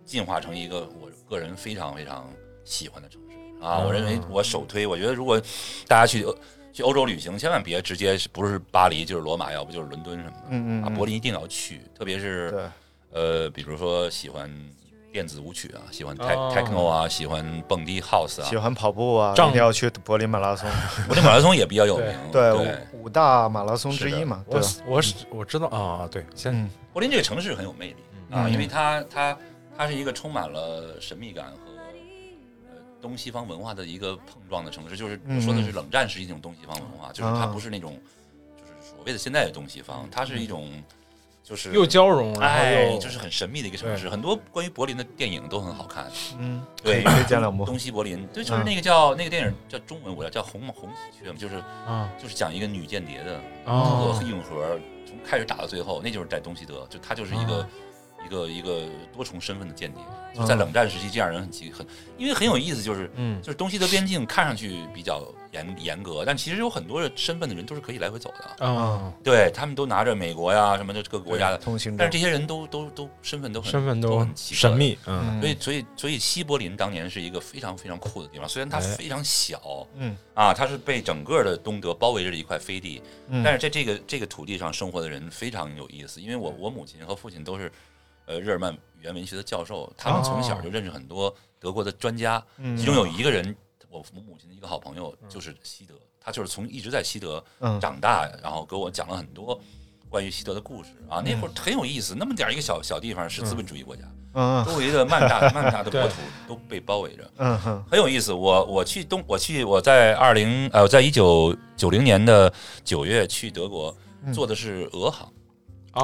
[0.05, 2.31] 进化成一个我个人非常非常
[2.63, 3.79] 喜欢的城市啊！
[3.79, 5.41] 我认为我首推，我觉得如果
[5.87, 6.23] 大家去
[6.71, 10.43] 去欧洲旅行，千万别直接不是巴黎就是罗马，要不就是伦敦什么的。
[10.51, 10.83] 嗯嗯。
[10.83, 12.69] 啊，柏林一定要去，特别是
[13.11, 14.47] 呃，比如说喜欢
[15.15, 20.69] 电子舞曲啊，喜欢 techno 啊，喜欢蹦迪 house 啊，喜欢跑步啊，一定要去柏林马拉松。
[21.08, 22.78] 柏林马拉松也比较有名，对。
[22.91, 24.43] 五大马拉松之一嘛。
[24.45, 26.69] 我我是我知道啊，对，先。
[26.91, 27.95] 柏林这个城市很有魅力
[28.30, 29.38] 啊，因为它它
[29.78, 31.71] 它是一个充满了神秘感和
[32.67, 34.97] 呃东西方文化的一个碰撞的城市。
[34.97, 37.97] 就是我说的是冷战时期那种东西方文化，就是它不是那种
[38.58, 40.69] 就是所谓的现在的东西方，它是一种
[41.45, 44.10] 就是又交融，哎，就是很神秘的一个城市。
[44.10, 46.12] 很多关于柏林的电影都很好看。
[46.39, 47.03] 嗯，对，
[47.65, 53.36] 东西柏林，对，就是那个叫那个电影叫中文我要叫红红喜鹊嘛，就是啊，就是讲一个女间谍的，
[53.71, 55.15] 啊，硬核从。
[55.23, 57.67] 开始打到最后，那就是在东西德，就她就是一个
[58.25, 58.83] 一一个一个
[59.13, 60.01] 多重身份的间谍。
[60.35, 61.85] 就在冷战时期，这样人很奇很，
[62.17, 65.23] 因为很有意思，就是嗯，就是东西德边境看上去比较。
[65.55, 69.09] 严严格，但其实有很多身份的人都是可以来回走的啊。
[69.23, 74.97] 对他们都拿着美国呀什么的各个国家的通行但是这些人都都都身份都很身份都很神秘。
[75.05, 83.01] 嗯，所以所以所以西柏林当年是一个非常非常酷的地方，虽然它非常小，嗯啊，它是被整个的东德包围着的一块飞地，
[83.41, 87.71] 但是在这个这个土地上生活的人非常有意思，因为我我母亲和父亲都是
[88.25, 92.43] 呃日耳曼语言文学的教授，他们从小就认识很多德国的专家，
[92.77, 93.55] 其中有一个人。
[93.88, 97.41] 我我母亲的一个好朋友就是西德，他就是从一直在西德
[97.79, 99.57] 长大，然后给我讲了很多
[100.09, 101.21] 关于西德的故事啊。
[101.23, 104.03] 那会儿很有意思，那么点一个小小地方是资本主义国家，
[104.65, 107.57] 周围的曼大 曼大的国土都被包围着，嗯
[107.89, 108.33] 很有意思。
[108.33, 112.51] 我我去东，我去我在二零呃，在一九九零年的
[112.83, 113.95] 九月去德国，
[114.33, 115.31] 坐的是俄航，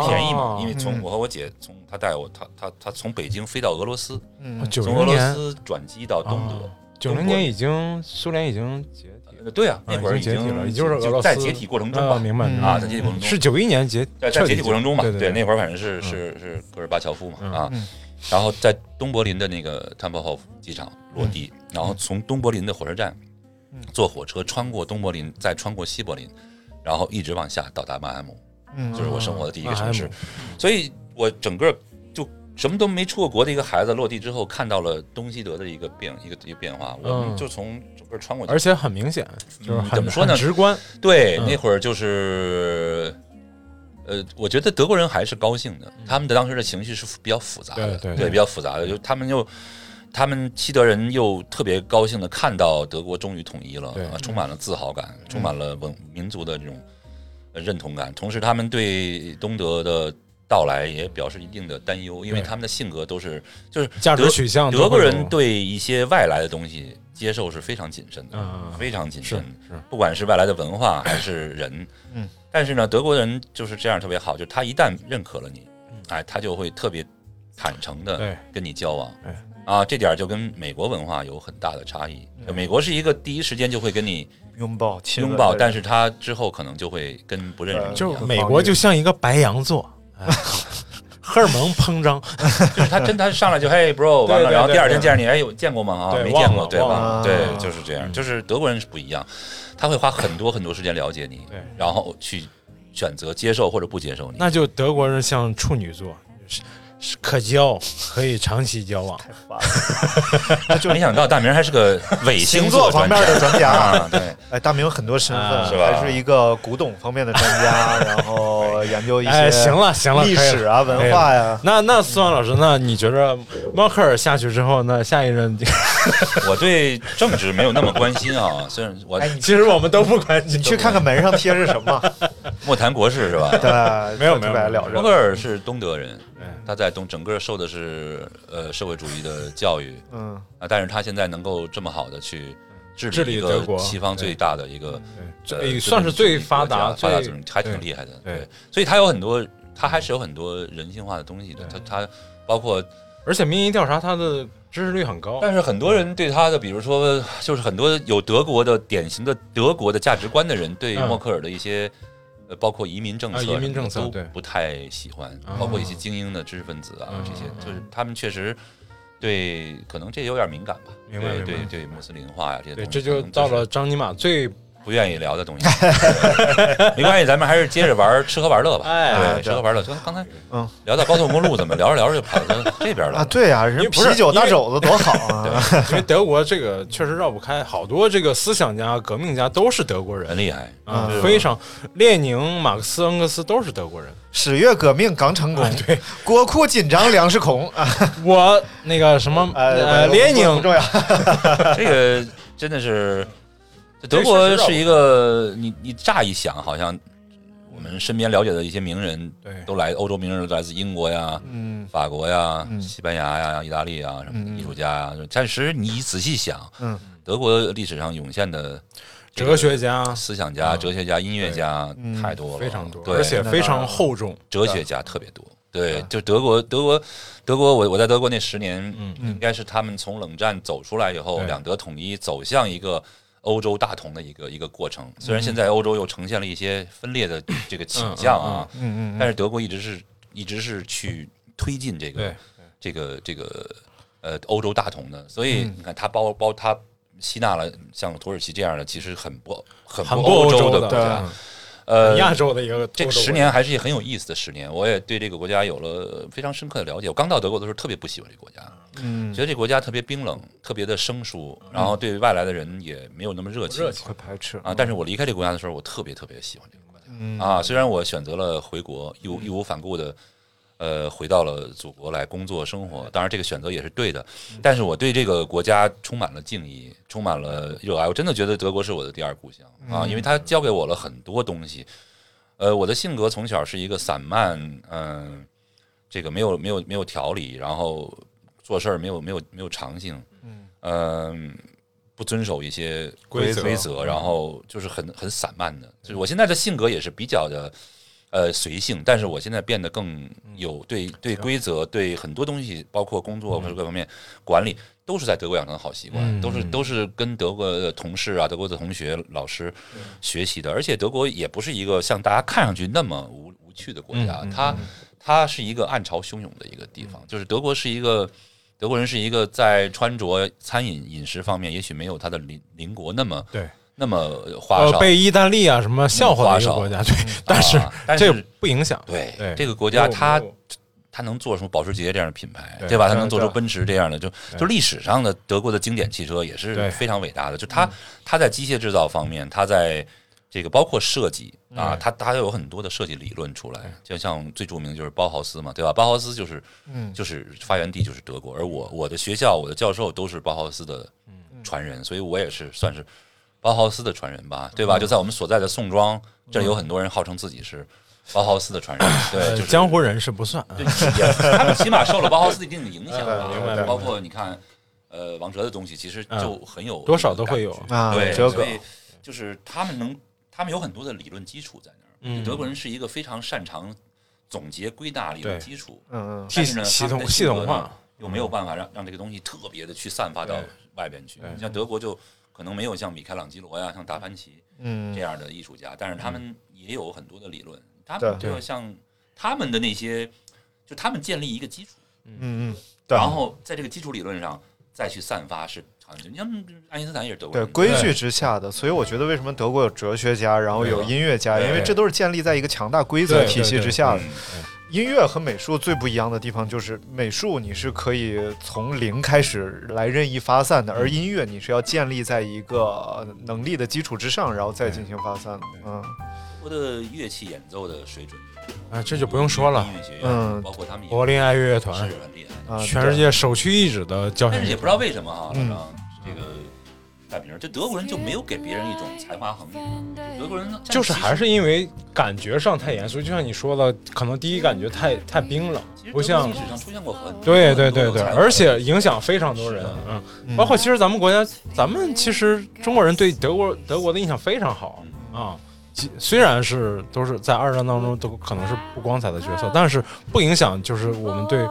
[0.07, 4.19] 便宜嘛，因为从我和我姐从她带我，她她她从北京飞到俄罗斯，
[4.71, 6.69] 从俄罗斯转机到东德。
[6.99, 17.71] 九零年已经苏联已经解体，对啊，那会儿已经解体了，也就是俄罗斯在解体过程中吧，明白啊，在解体过程中是九一年解在在解体过程中嘛，对，那会儿反正是是是戈尔巴乔夫嘛啊，
[18.29, 23.17] 然后在东柏林的那个 Tempelhof 机场落地，然后从东柏林的火车站
[23.91, 26.29] 坐火车穿过东柏林，再穿过西柏林，
[26.83, 28.37] 然后一直往下到达曼海姆，
[28.93, 30.09] 就是我生活的第一个城市，
[30.57, 31.75] 所以我整个
[32.13, 32.27] 就。
[32.53, 39.25] 什么都没出过国的一个孩子落地之后，看到了东西德的一个变一个一个变化，我们就从整个穿过去，而且很明显，
[39.65, 40.35] 就是怎么说呢？
[40.35, 40.77] 直观。
[40.99, 43.15] 对，那会儿就是，
[44.05, 49.47] 呃，我觉得德国人还是高兴的，他们的当时的情绪是比较复杂的，对，比较复杂的，就他们又，
[50.13, 56.79] 他们西德人又特别高兴的看到德国终于统一了，充满了自豪感，充满了文民族的这种
[57.53, 60.13] 认同感，同时他们对东德的。
[60.51, 64.69] 到来也表示一定的担忧，因为他们的性格都是就是价值取向。
[64.69, 68.37] 德国人对一些外来的东西接受是非常谨慎的，
[68.77, 69.41] 非常谨慎。
[69.89, 72.27] 不管是外来的文化还是人，嗯。
[72.51, 75.69] 但是呢，德国人就是这样特别好，就是他一旦认可了你，
[76.09, 77.01] 哎，他就会特别
[77.55, 79.09] 坦诚的跟你交往。
[79.65, 82.27] 啊，这点就跟美国文化有很大的差异。
[82.53, 88.27] 美国是一个第一时间就会跟你拥抱拥抱，但是他之后可能就会跟不认识你一样。
[88.27, 89.89] 美国就像一个白羊座。
[91.23, 92.19] 荷尔蒙膨胀，
[92.75, 95.93] 就是他真他上来就嘿 bro，完了，然后第二天见着你，哎有见过吗？
[95.93, 97.21] 啊，没见过，对吧？
[97.23, 98.11] 对，就是这样。
[98.11, 99.25] 就是德国人是不一样，
[99.77, 101.41] 他会花很多很多时间了解你，
[101.77, 102.43] 然后去
[102.91, 104.37] 选择接受或者不接受你。
[104.39, 106.13] 那就德国人像处女座。
[107.21, 107.79] 可交，
[108.13, 109.19] 可以长期交往。
[110.79, 113.99] 就没想到大明还是个伪星座方面的专家。
[114.09, 114.19] 对，
[114.51, 115.99] 哎，大明有很多身份，是吧？
[115.99, 121.59] 还是一个古董方面的专家， 然后研究一些行了行了历史啊文化呀。
[121.63, 123.37] 那那思旺老师，那你觉着
[123.73, 125.57] 默克尔下去之后，那下一任？
[126.47, 130.59] 我对政治没有那么关心啊，虽然我其实我们都不关心。
[130.59, 132.01] 你去看看门上贴着什么？
[132.65, 133.49] 莫谈国事是吧？
[133.61, 134.89] 对，没有没有了。
[134.93, 136.19] 默克尔是东德人。
[136.65, 140.41] 他在东整个受的是呃社会主义的教育，嗯。
[140.59, 142.55] 啊，但是他现在能够这么好的去
[142.95, 145.01] 治理一个西方最大的一个，
[145.47, 152.07] 对，算是最发达发达还挺厉害的，对，所以他有很多，他还是有很多人性化的东西的，他他
[152.45, 152.83] 包括，
[153.25, 161.91] 而且民意调查他的支持率很高，但是很多人对他的，比如说就是很多有德国的典型的德国的价值观的人，对默克尔的一些。
[162.59, 168.55] 包括移民政策，移民政策都不太喜欢，包括一些精英的知识分子啊，这些就是他们确实
[169.19, 174.49] 对，可能这有点敏感吧，对对对，穆斯林化呀这些东西，这就到了张尼玛最。
[174.83, 175.65] 不愿意聊的东西，
[176.97, 178.85] 没关系，咱们还是接着玩吃喝玩乐吧。
[178.89, 179.83] 哎，对，吃喝玩乐。
[179.83, 183.25] 就刚才，嗯，聊到高速公路，怎么聊着聊着就跑到这边了啊？
[183.25, 185.63] 对啊，人啤酒大肘子多好啊！
[185.91, 191.57] 因为德国这个确实绕不开，好多这个思想家、革命家都是德国人，很厉害啊，非常。
[191.93, 194.11] 列宁、马克思、恩格斯都是德国人。
[194.31, 197.87] 十月革命刚成功，对， 国库紧张，粮食空啊。
[198.23, 200.81] 我那个什么，呃，列宁重要，
[201.77, 202.25] 这个
[202.57, 203.27] 真的是。
[204.09, 206.97] 德国是一个，你你乍一想，好像
[207.73, 209.31] 我们身边了解的一些名人，
[209.65, 215.13] 都来欧洲名人来自英国呀、嗯法国呀、西班牙呀、意大利啊什么艺术家呀。
[215.31, 218.81] 但是你仔细想，嗯德国历史上涌现的
[219.35, 224.35] 哲学家、思想家、哲学家、音乐家太多了，非常多，而且非常厚重。
[224.49, 227.01] 哲学家特别多，对，就德国，德国，
[227.45, 233.01] 德国，我我在德国那十年，嗯，应该是他们从冷战走出来以后，两德统一，走向一个。
[233.41, 240.01] 欧洲大同的一个一个过程，虽然现在欧洲又呈现了一些分裂的这个倾向啊，嗯嗯，但是德国一直是
[240.33, 241.27] 一直是去
[241.57, 242.35] 推进这个
[242.79, 243.75] 这个这个
[244.21, 246.77] 呃欧洲大同的，所以你看他包包他
[247.19, 251.23] 吸纳了像土耳其这样的，其实很不很不欧洲的国家。
[251.85, 257.07] 呃，亚洲的一个这个十年还是很有意思的十年，我也对这个国家有了非常深刻的了解。
[257.09, 258.61] 我刚到德国的时候特别不喜欢这个国家，
[259.01, 264.73] 嗯，觉得这国家特别冰冷，特别的生疏，然后对外来的人也没有那么热情，会排斥啊。
[264.75, 267.61] 但是我离开这个国家的时候，我特别特别喜欢这个国家啊。
[267.61, 270.15] 虽然我选择了回国，义无义无反顾的。
[270.77, 274.25] 呃，回到了祖国来工作生活，当然这个选择也是对的，
[274.63, 278.07] 但是我对这个国家充满了敬意，充满了热爱。
[278.07, 281.85] 我真的觉得德国是我的第二故乡啊，因为它教给我了很多东西。
[282.57, 285.45] 呃，我的性格从小是一个散漫，嗯，
[286.09, 288.11] 这个没有没有没有条理，然后
[288.71, 290.21] 做事儿没有没有没有长性，
[290.81, 291.53] 嗯，
[292.15, 295.93] 不遵守一些规规则，然后就是很很散漫的。
[296.01, 297.71] 就是我现在的性格也是比较的。
[298.29, 304.07] 呃，随性，但是我现在变得更有对对规则，对很多东西，包括工作或者各方面
[304.45, 309.73] 管理，都是在德国养成的好习惯，都是都是跟德国的同事啊、德国的同学、老师
[310.21, 310.71] 学习的。
[310.71, 314.73] 而且德国也不是一个像大家看上去那么无无趣的国家，它
[315.19, 317.21] 它是一个暗潮汹涌的一个地方。
[317.27, 318.31] 就是德国是一个
[318.81, 323.69] 德国人是一个在穿着、餐饮、饮食方面，也许没有他的邻邻国那么对。
[323.93, 324.17] 那么
[324.59, 327.13] 花哨，被意大利啊什么笑话的一个国家，对，
[327.45, 327.79] 但是
[328.17, 328.99] 这不影响。
[329.05, 330.41] 对，这个国家它
[331.11, 333.07] 它能做出保时捷这样的品牌，对吧？
[333.07, 337.57] 它能做出奔驰这样的，就就历史上的德国的经典汽车也是非常伟大的。
[337.57, 337.87] 就它
[338.25, 340.03] 它在机械制造方面，它在
[340.49, 343.93] 这个包括设计啊，他他有很多的设计理论出来。
[344.03, 345.93] 就像最著名的就是包豪斯嘛，对吧？
[345.93, 346.63] 包豪斯就是
[347.13, 351.07] 就是发源地就是德国，而我我的学校我的教授都是包豪斯的
[351.63, 353.05] 传人，所以我也是算是。
[353.63, 354.97] 包豪斯的传人吧，对吧？
[354.97, 357.87] 就在我们所在的宋庄，这里有很多人号称自己是
[358.33, 360.83] 包豪斯的传人，对，就是江湖人士不算，对
[361.55, 363.83] 他们起码受了包豪斯一定的影响吧。
[363.85, 364.59] 包括你看，
[365.09, 368.15] 呃，王哲的东西其实就很有，多少都会有啊。
[368.15, 368.79] 对，所以
[369.21, 370.19] 就是他们能，
[370.51, 372.11] 他们有很多的理论基础在那儿。
[372.19, 373.95] 嗯，德国人是一个非常擅长
[374.49, 377.97] 总结归纳理论基础，嗯嗯，但是呢，系统系统化。
[378.19, 380.55] 又没有办法让让这个东西特别的去散发到
[380.93, 381.39] 外边去。
[381.55, 382.19] 你像德国就。
[382.53, 384.61] 可能没有像米开朗基罗呀、像达芬奇
[385.15, 387.81] 这样的艺术家，但是他们也有很多的理论。
[388.05, 388.93] 他们就像
[389.33, 390.29] 他们的那些，
[390.85, 391.93] 就他们建立一个基础，
[392.25, 392.75] 嗯嗯，
[393.07, 394.61] 然后在这个基础理论上
[394.93, 395.83] 再去散发是
[396.29, 396.47] 你像
[396.89, 404.21] 爱因斯坦也是德国对规矩之下的，所以我觉得为什么德国有哲学家，然后有音乐家，因为这都是建立在一个强大规则体系之下的。
[404.89, 415.65] 音乐和美术最不一样的地方就是，美术你是可以从零开始来任意发散的，而音乐你是要建立在一个能力的基础之上，然后再进行发散的。
[415.85, 416.03] 嗯，
[416.63, 418.39] 我的乐器演奏的水准，
[418.91, 419.85] 啊，这就不用说了。
[419.87, 424.57] 音乐学院，嗯，包括他们柏林爱乐乐团，是很厉害，全世界首屈一指的交响。
[424.57, 425.51] 但是也不知道为什么哈，
[426.25, 426.47] 这个。
[427.31, 430.37] 大名，这德国人就没有给别人一种才华横溢。
[430.37, 439.85] 德国人就是还是因为感觉上太严肃，就像你说的，可能第一感觉太太冰冷，不像历史上出现过很对对对对，而且影响非常多人，
[440.45, 445.55] 嗯，包括其实咱们国家，咱们其实中国人对德国德国的印象非常好啊，
[446.17, 451.67] 虽然是都是在二战当中都可能是不光彩的角色，但是不影响就是我们对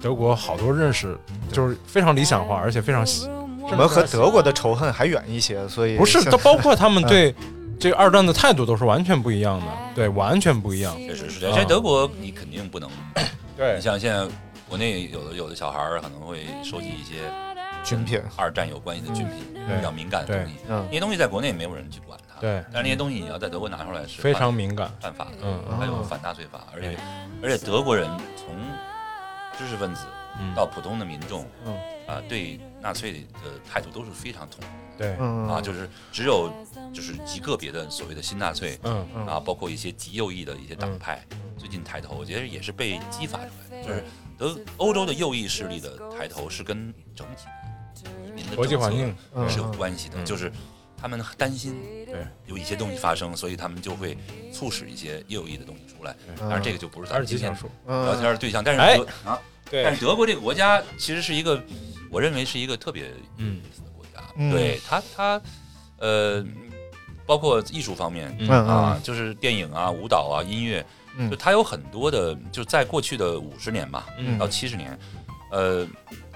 [0.00, 1.16] 德国好多认识
[1.52, 3.28] 就是非常理想化，而且非常喜。
[3.60, 7.34] 我们和德国的仇恨还远一些，所以不是，都包括他们对
[7.78, 10.96] 这个二战的态度都是完全不一样的，对，完全不一样。
[10.96, 11.54] 确实是这样。
[11.54, 12.88] 在德国，你肯定不能，
[13.56, 14.26] 对你像现在
[14.66, 17.16] 国内有的有的小孩儿可能会收集一些
[17.84, 20.54] 军品，二战有关系的军品，比较敏感的东西。
[20.68, 22.64] 嗯，那些东西在国内没有人去管它，对。
[22.72, 26.98] 但是那些东西你要在德国拿出来是非常敏感、犯法的，嗯，还有反纳粹法，而且
[27.42, 28.56] 而且德国人从
[29.58, 30.02] 知识分子
[30.54, 31.74] 到普通的民众，嗯。
[32.06, 32.58] 啊对。
[32.80, 36.48] 纳粹的态度都是非常统一的，对，啊，就是只有
[36.94, 41.20] 就是极个别的所谓的新纳粹，嗯，啊，包括一些极右翼的一些党派，
[41.56, 44.04] 最近抬头，我觉得也是被激发出来的，就是
[44.38, 47.46] 德欧洲的右翼势力的抬头是跟整体
[48.24, 49.12] 移民的国际环境
[49.48, 50.52] 是有关系的，就是
[51.00, 52.26] 他们担心对。
[52.46, 54.16] 有一些东西发生，所以他们就会
[54.52, 57.54] 促使一些业有益的东西出来，但是这个就不是咱们今天
[57.86, 58.80] 聊天的对象，但是
[59.24, 59.38] 啊，
[59.70, 61.62] 对，但是德国这个国家其实是一个。
[62.10, 65.38] 我认为是一个特别有意思的国家，对它它
[65.98, 66.42] 呃，
[67.26, 70.82] 包括艺术方面啊，就是电影啊、舞蹈啊、音乐，
[71.28, 74.06] 就它有很多的，就在过去的五十年吧，
[74.38, 74.98] 到七十年，
[75.52, 75.86] 呃，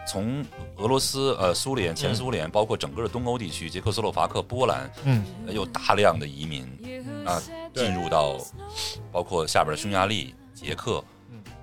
[0.06, 0.44] 从
[0.76, 6.64] 俄罗斯、呃苏联、前苏联，包括整个的东欧地区，捷克斯洛伐克、波兰，嗯，有大量的移民
[7.26, 7.40] 啊
[7.74, 8.38] 进入到，
[9.10, 11.02] 包括下边的匈牙利、捷克。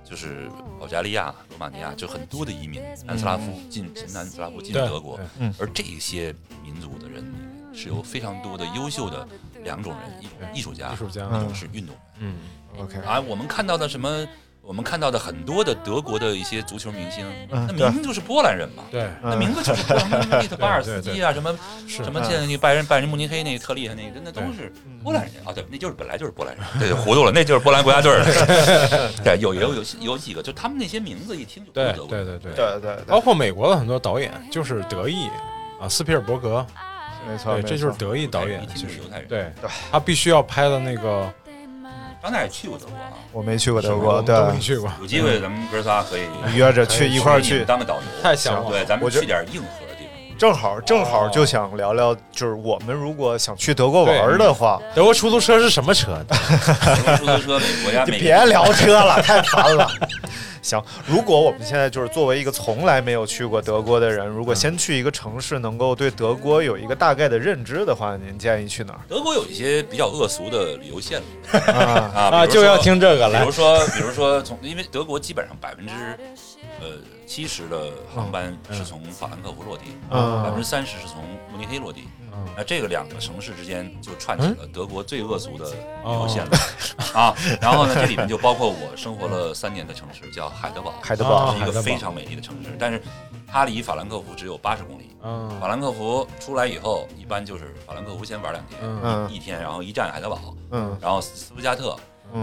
[0.02, 5.20] 就是保加利亚、罗马尼亚，就很多的移民，南斯拉夫进前南斯拉夫进德国，
[5.56, 6.34] 而这些
[6.64, 9.24] 民族的人里面是有非常多的优秀的
[9.62, 11.98] 两种人，一种艺术家，艺术家，一种是运动员。
[12.18, 12.34] 嗯
[12.80, 12.98] ，OK。
[13.02, 14.26] 啊，我们看到的什么？
[14.62, 18.84] 我们看到的很多的德国的一些足球明星，那明明就是波兰人嘛。
[18.90, 21.58] 对，那名字就是波兰，利特巴尔斯基啊，什么
[21.88, 25.52] 什么现在那拜仁拜仁慕尼黑那个特厉害那个，那都是波兰人啊。
[25.52, 26.64] 对，那就是本来就是波兰人。
[26.78, 29.10] 对，糊涂了，那就是波兰国家队的。
[29.24, 32.08] 对，有有有有几个，就他们那些名字一听就对德国。
[32.08, 35.26] 对对对对对，包括美国的很多导演就是德裔
[35.80, 36.64] 啊，斯皮尔伯格，
[37.26, 38.64] 没错，这就是德裔导演。
[38.68, 39.26] 就是犹太人。
[39.26, 39.52] 对，
[39.90, 41.32] 他必须要拍的那个。
[42.22, 44.90] 张大也去过德国啊，我没去过德国，对，没去过。
[45.00, 46.22] 有机会咱们哥仨可以
[46.54, 48.70] 约着去一块儿去当个导游，太香了。
[48.70, 50.38] 对，咱们去点硬核的地方。
[50.38, 56.22] 正好正好就想聊聊，就是我们如果想去德国玩的话，德国出租车是什么车？
[56.28, 56.36] 德
[57.06, 59.90] 国出租车，美国家， 别聊车了， 太烦了。
[60.62, 69.00] 行，如果我们现在就是作为一个从来没有去过德国的人，如果先去一个城市，能够对德国有一个大概的认知的话，您建议去哪儿？
[69.08, 73.40] 德国有一些比较恶俗的旅游线路啊 啊，就要听这个了。
[73.40, 75.92] 比如说，比如说从，因为德国基本上百分之
[76.80, 82.08] 呃七十的航班是从法兰克福落地，百分之三十是从慕尼黑落地。
[82.56, 86.52] 那这个两个城市之间就串起了德国最恶俗的旅游线路
[87.14, 87.34] 啊。
[87.60, 90.94] 然后呢，这里面就包括我生活了三年的城市，叫海德堡。
[91.02, 93.02] 海德堡是一个非常美丽的城市，但是
[93.46, 95.16] 它离法兰克福只有八十公里。
[95.60, 98.80] 法兰克福出来以后，一般就是法兰克福先玩两天，
[99.30, 100.54] 一天，然后一站海德堡，
[101.00, 101.96] 然后斯图加特。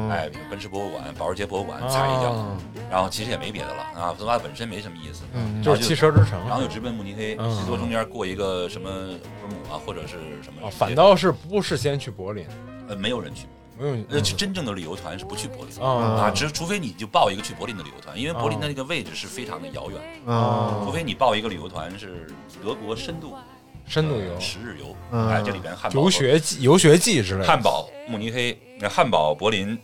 [0.10, 2.58] 哎，奔驰博物馆、保时捷博物馆踩一脚，
[2.90, 4.12] 然后其实也没别的了啊。
[4.12, 5.24] 斯图加特本身没什么意思，
[5.64, 6.40] 就是汽车之城。
[6.48, 10.70] 然后就直奔慕尼黑，最多中间过一个什么乌尔姆啊，或者是什么。
[10.70, 12.46] 反倒是不是先去柏林？
[12.88, 13.96] 呃，没有人去，没有。
[14.10, 20.02] 呃，真正的旅游团是不去柏林啊，只除非你就报一个去柏林的旅游团，因为柏林的那个位置是非常的遥远
[20.34, 20.82] 啊。
[20.86, 22.28] 除非你报一个旅游团是
[22.64, 23.36] 德国深度。
[23.88, 24.96] 深度游、十日游，
[25.30, 27.48] 哎，这里边汉堡游学记、游学记之类的。
[27.48, 28.60] 汉堡、慕尼黑、
[28.90, 29.80] 汉堡、柏林、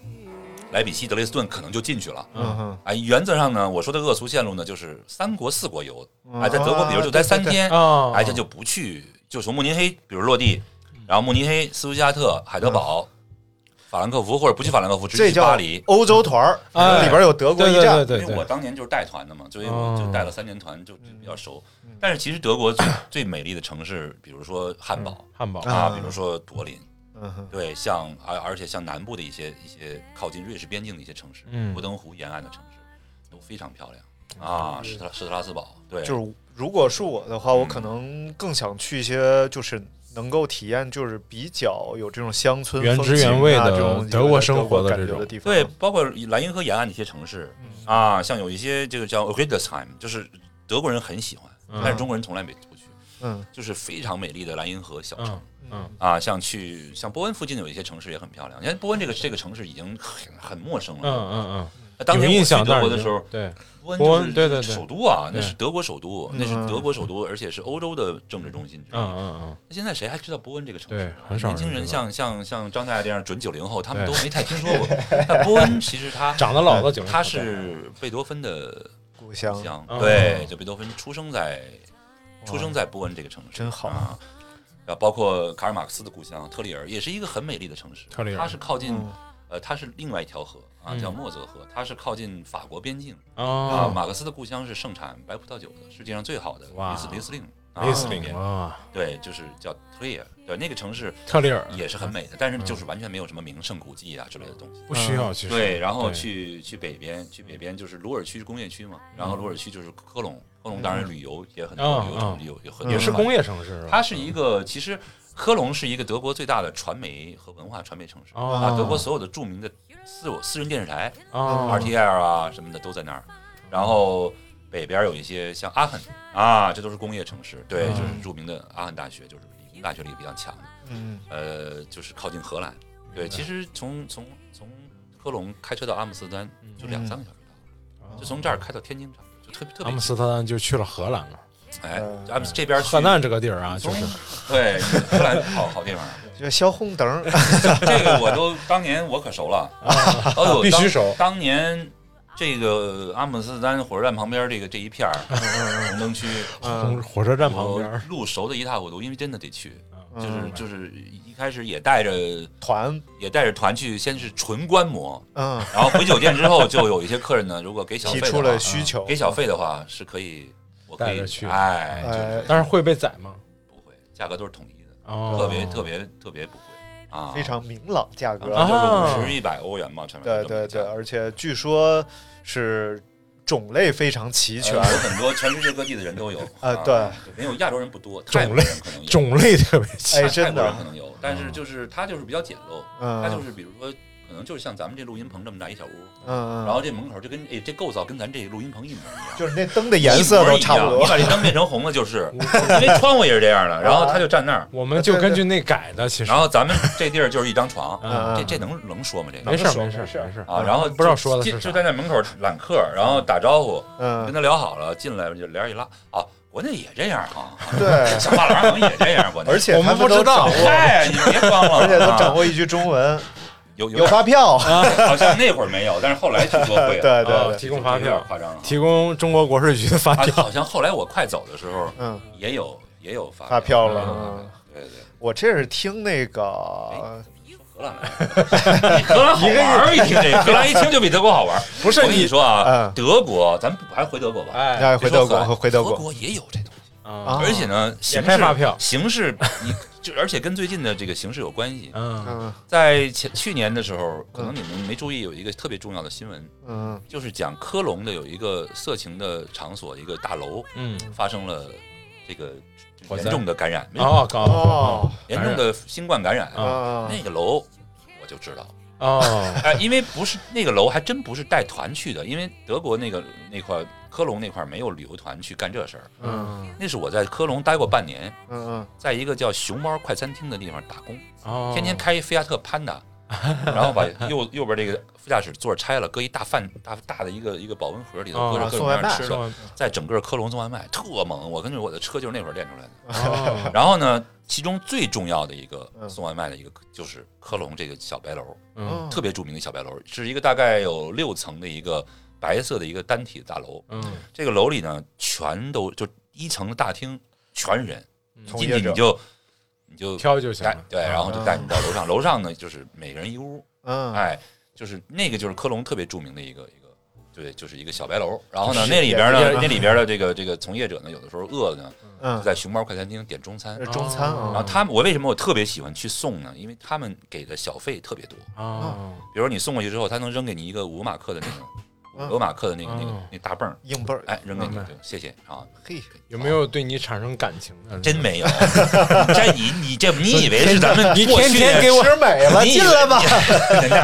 [0.72, 2.26] 莱比锡、德累斯顿可能就进去了。
[2.34, 6.06] 嗯哼，哎，原则上呢，我说的恶俗线路呢，就是三国四国游。
[6.34, 7.70] 哎，在德国，比如就待三天，
[8.14, 10.62] 哎，这就不去，就从慕尼黑，比如落地，
[11.08, 13.08] 然后慕尼黑、斯图加特、海德堡。
[13.94, 15.80] 法兰克福或者不去法兰克福，直接去巴黎。
[15.86, 16.60] 欧洲团儿
[17.04, 21.64] 里边有德国驿站，因为我当年就是带团的嘛，所以我就带了三年团，就比较熟。
[22.00, 25.62] 但是其实德国最最美丽的城市，比如说汉堡，汉堡。
[25.62, 26.76] 啊，比如说柏林，
[27.52, 32.80] 对，像而而且像南部的一些一些靠近瑞士边境的一些城市，博登湖沿岸的城市
[33.30, 34.04] 都非常漂亮。
[34.40, 35.76] 啊，施特施特拉斯堡。
[35.88, 39.80] 对，就是如果是我的话，我可能更想去一些就是。
[40.16, 47.54] 能够体验就是比较有这种乡村原汁原味的这种德国生活的这种地方，对，包括莱茵河沿岸的一些城市
[47.86, 50.30] 啊，像有一些这个叫 r i d e r s h e i m 就是
[50.68, 51.50] 德国人很喜欢，
[51.84, 52.84] 但是中国人从来没不去，
[53.22, 55.42] 嗯，就是非常美丽的莱茵河小城，
[55.72, 62.06] 嗯啊，像去像波恩附近的有一些城市也很漂亮，因为波恩这个这个城市已经很很陌生了，嗯嗯嗯。
[62.06, 63.54] 当年我去德国的时候，对，
[63.84, 68.84] 波恩对对对，首都啊，那是德国首都，那是德国首都，而且是欧洲的政治中心。
[68.92, 69.58] 嗯嗯嗯。
[69.68, 71.06] 那现在谁还知道波恩这个城市？
[71.06, 71.50] 对，很少。
[71.50, 74.88] 年轻人像像像张大爷这样准九零后，他们都没太听说过。
[75.28, 79.86] 但波恩其实他 长得老他是贝多芬的故乡。
[80.00, 81.62] 对，就贝多芬出生在
[82.46, 84.18] 出生在波恩这个城市，真好啊。
[84.86, 88.06] 然后包括卡尔马克思的故乡特里尔，也是一个很美丽的城市。
[88.10, 88.98] 特里尔，它是靠近。
[89.54, 93.88] 呃，它是另外一条河啊，叫莫泽河，它是靠近法国边境啊。
[93.94, 97.46] 马克思的故乡是盛产白葡萄酒的，世界上最好的雷斯雷斯令，
[97.76, 105.50] 雷斯令啊，对，就是叫特里尔，对，那个城市特里尔也是很美的，但是就是完全没有什么名胜古迹啊之类的东西，不需要其实。
[105.50, 115.00] 对，然后去去北边，去北边就是鲁尔区是工业区嘛，然后鲁尔区就是科隆，科隆当然旅游也很多，旅游有有很也是工业城市，它是一个其实。
[115.36, 119.70] 科隆是一个德国最大的传媒和文化传媒城市啊，德国所有的著名的
[120.06, 123.24] 私私人电视台，RTL 啊什么的都在那儿。
[123.70, 124.32] 然后
[124.70, 126.00] 北边有一些像阿肯
[126.34, 130.64] 啊，这都是工业城市，对，就是著名的阿肯大学，就是理工大学里比较强的。
[130.90, 132.74] 嗯，呃，就是靠近荷兰。
[133.16, 134.70] 对，其实从从从
[135.22, 137.38] 科隆开车到阿姆斯特丹就两三个小时
[138.00, 139.86] 到，就从这儿开到天津场就特别特别。
[139.86, 141.40] 阿姆斯特丹就去了荷兰了。
[141.82, 144.06] 哎，咱们这边河南这个地儿啊，就是
[144.48, 146.02] 对荷兰好好地方，
[146.40, 147.24] 这小红灯，
[147.82, 149.70] 这个我都当年我可熟了，
[150.36, 151.14] 哦，必须熟。
[151.18, 151.90] 当年
[152.36, 155.14] 这个阿姆斯特丹火车站旁边这个这一片儿
[155.90, 156.28] 红灯区，
[157.02, 159.74] 火车站旁边路熟的一塌糊涂，因为真的得去
[160.16, 160.92] 就是就是
[161.26, 162.12] 一开始也带着
[162.62, 170.52] 团，也带着团去，先是纯观摩，嗯，然后回酒店之后，就有一些客人呢，如果给小费提出了需求，给小费的话是可以，
[170.94, 173.36] 我可以去，哎，但是会被宰吗？
[173.68, 182.06] 不会，价格都是统一的，特别特别特别不贵啊，非常明朗价格，就是五十一百欧元嘛，对对对，而且据说
[182.44, 183.02] 是。
[183.46, 192.82] 种类非常齐全，有很多全世界各地的人都有啊，对，没有亚洲人不多，种类可能有，种类特别齐，哎，真的可能有，但是就是它就是比较简陋，
[193.22, 193.94] 它就是比如说。
[194.34, 195.90] 可能就是像咱们这录音棚这么大一小屋，
[196.26, 201.04] 嗯，然后这门口就跟哎这构造跟咱这录音棚一模一样，就是那灯的颜色都差不多。
[201.04, 202.32] 你把这灯变成红的，就是
[202.82, 206.10] 因为窗户也是这样的，然后他就站那儿，我们就根据那改的。
[206.10, 208.00] 其实，然后咱们这地儿就是一张床，
[208.36, 209.30] 这这能能说吗？
[209.32, 210.64] 这没事没事没事啊。
[210.66, 217.54] 然后不知道说的就在那门口揽客，然后打招呼，跟他聊好了，进来就帘一拉，啊，国内也这样啊？
[217.78, 223.20] 对，小画廊也这样，而且我们不知道，嗨，你别装了， 而且都掌握一句中文。
[223.76, 227.00] 有有发票，好像那会儿没有，但是后来听说会。
[227.02, 228.58] 对对，提供发票，夸张了。
[228.62, 230.44] 提供中国国税局的发票。
[230.44, 234.44] 好像后来我快走的时候，嗯，也有也有发发票了。
[234.74, 236.44] 对对，我这是听那个
[237.76, 241.60] 荷兰 来，荷兰好玩一听这个，荷兰一听就比德国好玩。
[241.82, 244.54] 不是，我跟你说啊，德国，咱还回德国吧？
[244.54, 249.74] 哎，回德国，回德国，德国也有这东西啊，而且呢，形式发票，形式你。
[250.04, 251.90] 就而且跟最近的这个形势有关系。
[251.94, 261.66] 嗯，在前去年的时候，可能你们没注意，有一个特别重要的新闻，嗯，就是讲科隆的有一个色情的场所，一个大楼，嗯，发生了
[262.28, 262.54] 这个
[263.12, 266.52] 严重的感染，哦，哦，严重的新冠感染，
[267.10, 267.66] 那个楼
[268.22, 268.68] 我就知道。
[269.04, 276.04] 哦，哎， 因为不是那个楼，还真不是带团去的，因为德国那个那块科隆那块没有旅游团去干这事儿。
[276.22, 278.32] 嗯，那是我在科隆待过半年。
[278.50, 281.20] 嗯嗯，在一个叫熊猫快餐厅的地方打工，
[281.74, 283.02] 天天开菲亚特潘达，
[283.66, 291.50] 然后把右右边这个副驾驶座拆了，搁一大饭大大的一个一个保温盒里头，搁着各种各样吃的，在整个科隆送外卖特猛。
[291.50, 293.72] 我跟着我的车就是那会儿练出来的。
[293.74, 294.24] 然后呢？
[294.46, 302.06] 其中最重要的一个送外卖的一个就是科隆这个小白楼，嗯，特别著名的小白楼，是一个大概有六层的一个
[302.42, 304.04] 白色的一个单体的大楼，嗯，
[304.34, 307.18] 这个楼里呢全都就一层的大厅
[307.54, 308.06] 全是人，
[308.58, 309.18] 进去你就
[309.94, 314.38] 你就挑就行，对，然后就带你到楼上，楼上呢就是每个人一屋，嗯，哎，
[314.76, 316.90] 就是那个就是科隆特别著名的一个一个，
[317.32, 321.94] 对，就是一个小白楼，然后呢那里边呢那里边的这个这个从业者呢有的时候饿了呢。
[322.24, 324.34] 就在熊猫快餐厅点中餐，中餐。
[324.34, 326.54] 然后他们，我为什么我特别喜欢去送呢？
[326.56, 328.96] 因为他们给的小费特别多啊。
[329.34, 331.68] 比如你送过去之后，他能扔给你一个五马克的那种。
[332.30, 335.66] 罗马克的那个那个那大泵硬泵哎，扔给你，谢谢啊。
[335.84, 338.00] 嘿，有没有对你产生感情的？
[338.00, 338.48] 真没有。
[339.34, 341.12] 这你你这你以为是咱们？
[341.16, 343.22] 你天天给我吃美了，进来吧。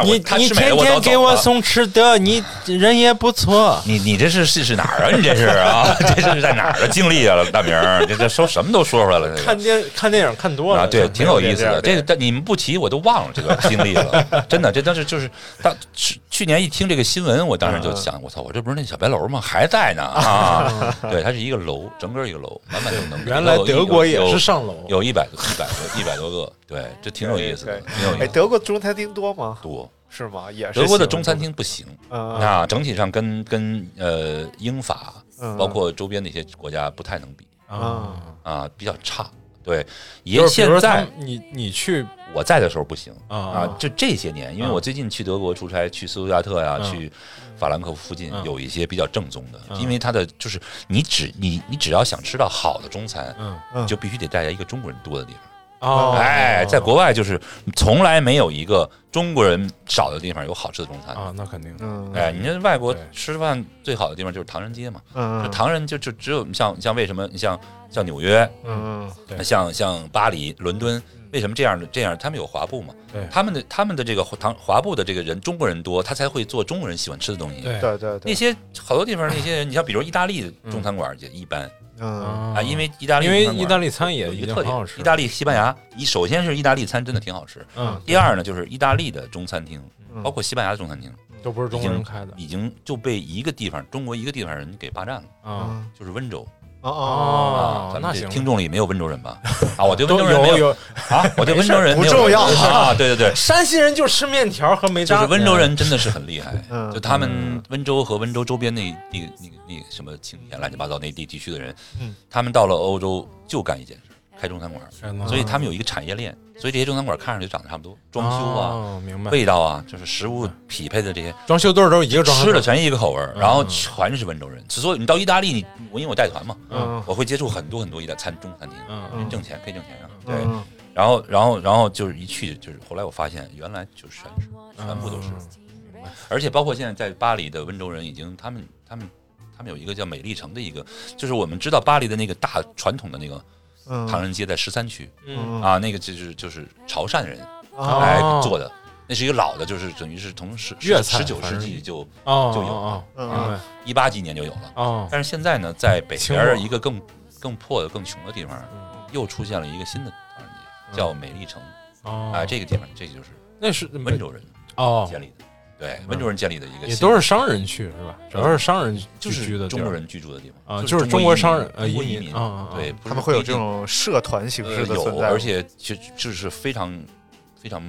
[0.04, 3.80] 你 你天天给我送吃的，你人也不错。
[3.86, 5.12] 你你这是是是哪儿啊？
[5.16, 5.96] 你这是啊？
[6.16, 7.38] 这是在哪儿的经历啊？
[7.52, 7.72] 大明，
[8.08, 9.36] 这这说什么都说出来了。
[9.36, 11.80] 看电看电影看多了啊，对，挺有意思的。
[11.82, 14.46] 这你们不提我都忘了这个经历了。
[14.50, 15.30] 真的，这当时就是
[15.62, 17.94] 当去去年一听这个新闻，我当时就。
[17.94, 19.42] 想我操，我这不是那小白楼吗？
[19.42, 20.96] 还在呢啊！
[21.12, 23.26] 对，它是一个楼，整个一个楼，满满都能。
[23.26, 26.54] 原来德国也是上楼，有一百一百多一百多个。
[26.66, 28.24] 对，这挺有意思的，挺有意思。
[28.24, 29.58] 哎，德国中餐厅多吗？
[29.62, 30.50] 多是吗？
[30.50, 30.80] 也是。
[30.80, 35.16] 德国的中餐厅不行啊，整体上跟跟呃英法，
[35.58, 38.14] 包括周边的一些国家不太能比啊
[38.44, 39.30] 啊，比较差。
[39.62, 39.86] 对，
[40.24, 47.12] 也现在你你去我在的时候不行啊，就这些年，因为我最近去德国出差，去斯图加特呀，去
[47.58, 53.36] 法兰克福附近有一些比较正宗的，因为它的就是你只你你只要想吃到好的中餐，
[53.74, 55.42] 嗯，就必须得带在一个中国人多的地方。
[55.82, 57.40] 哦，哎，在国外就是
[57.74, 61.16] 从来没有一个中国人少的地方有好吃的中餐。
[61.16, 61.74] 啊，那肯定。
[61.80, 67.58] 嗯，哎，你看外国吃饭最好的地方就是唐人街嘛，嗯，唐人就就只有像像为什么你像
[67.90, 69.10] 像纽约，嗯，
[69.42, 71.02] 像像巴黎、伦敦，
[71.32, 72.18] 为什么这样的这样？
[72.18, 77.62] 他们有华埠嘛，对，他们的他们的这个唐华埠的这个人中国人多，他才会做中国人喜欢吃的东西。
[77.62, 81.70] 对对对，那些好多地方那些人，你像比如意大利的中餐馆也一般。
[82.02, 87.66] 嗯啊，因为意大利，因为意大利餐也一个特点，意大利、西班牙，一首先是意大利餐真的挺好吃。
[87.76, 89.84] 嗯，第二呢，就是意大利的中餐厅，
[90.24, 91.14] 包括西班牙的中餐厅，
[91.44, 95.24] 都不是中国人开的，已经就被一个地方，中国一个地方人给霸占了。
[95.44, 96.48] 啊，就是温州。
[96.82, 99.38] 哦哦，咱们这听众里没有温州人吧？
[99.78, 100.70] 啊，我对温州人没有
[101.10, 102.94] 啊，我对温州人不重要啊。
[102.94, 105.16] 对对对，山西人就吃面条和梅渣。
[105.16, 106.54] 就是温州人真的是很厉害，
[106.94, 111.76] 就他们温州和温州周边那那那那什么青年乱七八糟那地地区的人，
[112.30, 114.04] 他们到了欧洲就干一件事，
[114.40, 124.64] 开中餐馆，所以他们有一个产业链，所以这些中餐馆看上去长得差不多，装修啊，明白，味道啊，就是食物匹配的这些装修都是都是一个装，吃的全一个口味然后全是温州人。
[124.70, 126.56] 所以你到意大利，你我因为我带团嘛，
[127.06, 130.36] 我会接触很多很多意大餐中餐厅，嗯，挣钱可以挣钱啊，对。
[130.94, 135.30] 然后然后然后就是一去就是后来我发现原来就是全是全部都是，
[136.30, 139.10] 而且包括现在在巴黎的温州人已经他们他们。
[139.58, 140.86] 他们有一个叫美丽城的一个，
[141.18, 143.44] 就是我们知道巴黎的那个大传统的那个
[144.08, 145.10] 唐人街在十三区，
[145.64, 147.40] 啊，那个就是就是潮汕人
[147.78, 148.72] 来做的，
[149.08, 157.02] 那是一个老的，就是等于是从十十九世纪就就有了，一八几年就有了，但是现在呢，在北边一个更
[157.40, 158.64] 更破的、更穷的地方，
[159.12, 160.54] 又出现了一个新的唐人
[160.92, 161.62] 街，叫美丽城，
[162.04, 163.30] 啊，这个地方这就是
[163.60, 164.44] 那是温州人
[164.76, 165.08] 哦。
[165.10, 165.39] 建立的。
[165.80, 168.18] 对，温州人建立的一个，也都是商人去是吧？
[168.30, 176.94] 主要是商人就是的中国人居住的地方啊，就是中国商人呃移民啊，对，他们会有这种社团形式的存在，而且就就是非常
[177.62, 177.82] 非常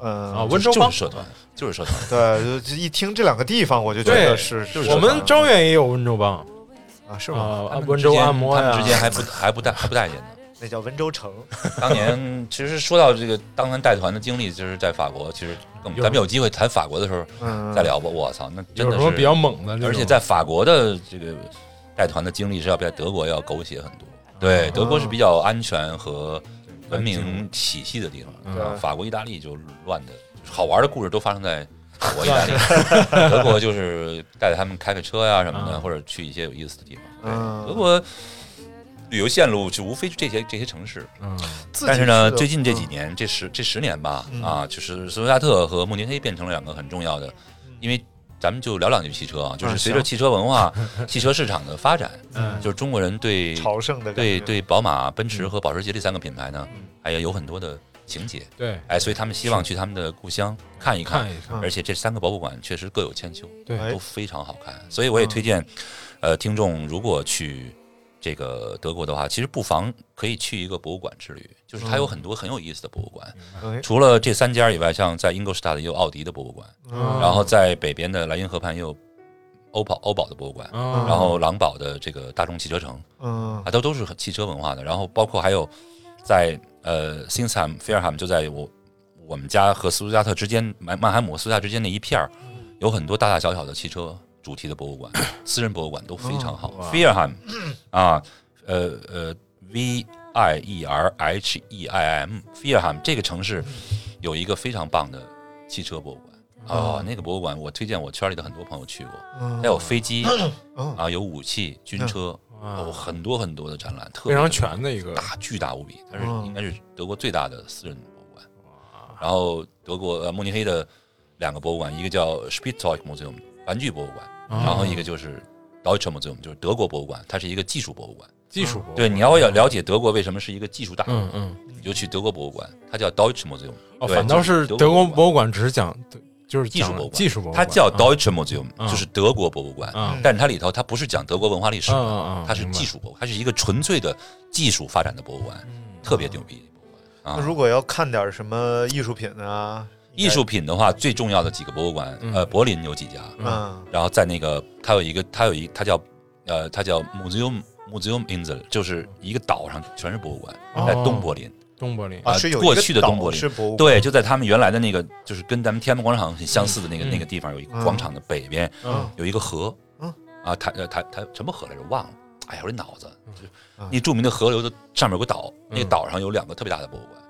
[0.00, 1.24] 呃啊，温州就是社团，
[1.54, 1.94] 就是社团。
[2.10, 6.44] 对，就一听这两个地方，我就觉得是，就是我们招远也有温州帮
[7.08, 7.70] 啊，是吗？
[7.86, 10.24] 温州按摩呀，之间还不还不带还不待见呢。
[10.60, 11.32] 那叫温州城。
[11.80, 15.30] 当年其实说到这个当年带团的经历，就是在法国。
[15.32, 17.24] 其实更咱们有机会谈法国的时候
[17.72, 18.08] 再聊吧。
[18.08, 19.86] 我操，那真的是比较猛的。
[19.86, 21.32] 而且在法国的这个
[21.94, 24.08] 带团的经历是要比在德国要狗血很多。
[24.40, 26.42] 对，德国是比较安全和
[26.90, 28.76] 文明体系的地方。
[28.78, 29.56] 法国、意大利就
[29.86, 30.12] 乱的，
[30.44, 31.66] 好玩的故事都发生在
[31.98, 32.52] 法国、意大利。
[33.30, 37.04] 德国就是带着他们开开车呀什么的，或者去一些有意思的地方。
[37.22, 38.02] 对德国。
[39.10, 41.38] 旅游线路就无非是这些这些城市，嗯，
[41.86, 47.32] 但是呢，最近这几年这十这十年吧，啊，就是斯图加特和慕尼黑变成了两个很重要的，
[47.80, 48.04] 因为
[48.38, 50.72] 咱们就聊两句汽车啊，就是随着汽车文化、
[51.08, 56.68] 汽车市场的发展，嗯，就是中国人对 朝圣的对对宝马、奔驰和保时捷这三个品牌呢，
[57.02, 61.26] 还有很多的情节，对，哎，所以他们希望去他们的故乡看一看，
[61.62, 65.64] 而且这三个博物馆确实各有千秋，对，都非常好看，所以我也推荐，
[66.20, 67.74] 呃，听众如果去。
[68.28, 73.26] 这个德国的话，其实不妨可以去一个博物馆之旅，就是它有很多很有意思的博物馆。
[73.82, 78.94] 除了这三家以外，像在英格施塔也有奥迪的博物馆，然后在北边的莱茵河畔也有
[79.70, 83.00] 欧宝欧宝的博物馆，然后狼堡的这个大众汽车城，
[83.64, 84.84] 啊，都都是汽车文化的。
[84.84, 85.66] 然后包括还有
[86.22, 88.68] 在呃辛斯坦菲尔汉姆，就在我
[89.26, 92.30] 我们家和斯图加特之间，曼曼海姆斯图加之间那一片儿，
[92.78, 94.14] 有很多大大小小的汽车。
[94.48, 95.12] 主题的博物馆、
[95.44, 96.72] 私人博物馆都非常好。
[96.80, 97.32] f e r h a m
[97.90, 98.22] 啊，
[98.64, 99.34] 呃呃
[99.70, 103.62] ，V I E R H E I M，f e r h a m 这个城市
[104.22, 105.20] 有一个非常棒的
[105.68, 106.24] 汽车博物馆。
[106.68, 109.12] 哦，那个博物馆我推荐我圈里的很多朋友去过。
[109.60, 110.24] 还有飞机
[110.96, 112.34] 啊，有武器、军车，
[112.78, 115.98] 有很多很多的展览，特非常全的一个大巨大无比。
[116.10, 118.46] 它是应该是德国最大的私人博物馆。
[119.20, 120.88] 然后德国呃慕尼黑的
[121.36, 123.34] 两个博物馆，一个叫 Spielzeug Museum。
[123.66, 125.42] 玩具博物馆，然后一个就是
[125.84, 128.28] Deutsche Museum，就是德国博物馆，它是一个技术博物馆。
[128.48, 133.72] 技术博物馆对，你要要了解德国为什么是一个技术大国，嗯嗯，你就去德国博物馆，它叫 Deutsche Museum。
[133.98, 135.94] 哦，反倒是德国博物馆只是讲
[136.46, 139.92] 就是技术博物馆，技术博物馆，它叫 Deutsche Museum，就是德国博物馆。
[140.22, 144.16] 但是它里头它不是讲德国文化历史的，它是技术博物馆，它是一个纯粹的
[144.50, 145.56] 技术发展的博物馆，
[146.02, 147.36] 特别牛逼博物馆。
[147.36, 149.86] 那如果要看点什么艺术品啊？
[150.18, 156.00] 艺术品的话，最重要的几个博物馆，呃，柏林有几家，嗯，然后在那个，它有一个，它有一，它叫，
[156.46, 160.52] 呃，它叫 Museum Museum Insel，就是一个岛上全是博物馆，
[160.84, 161.48] 在东柏林，
[161.78, 162.20] 东柏林。
[162.24, 168.68] 啊，是过去的东柏林，是博物馆，对，就在他们原来的那个，就是跟咱们天安门广场很相似的那个那个地方，有一个广场的北边，
[169.14, 170.12] 有一个河，嗯，
[170.42, 171.82] 啊，它呃它它什么河来着？
[171.88, 172.10] 忘了，
[172.48, 173.08] 哎呀，我这脑子，
[173.88, 177.22] 那著名的河流的上面有个岛，那个岛上有两个特别大的博物馆。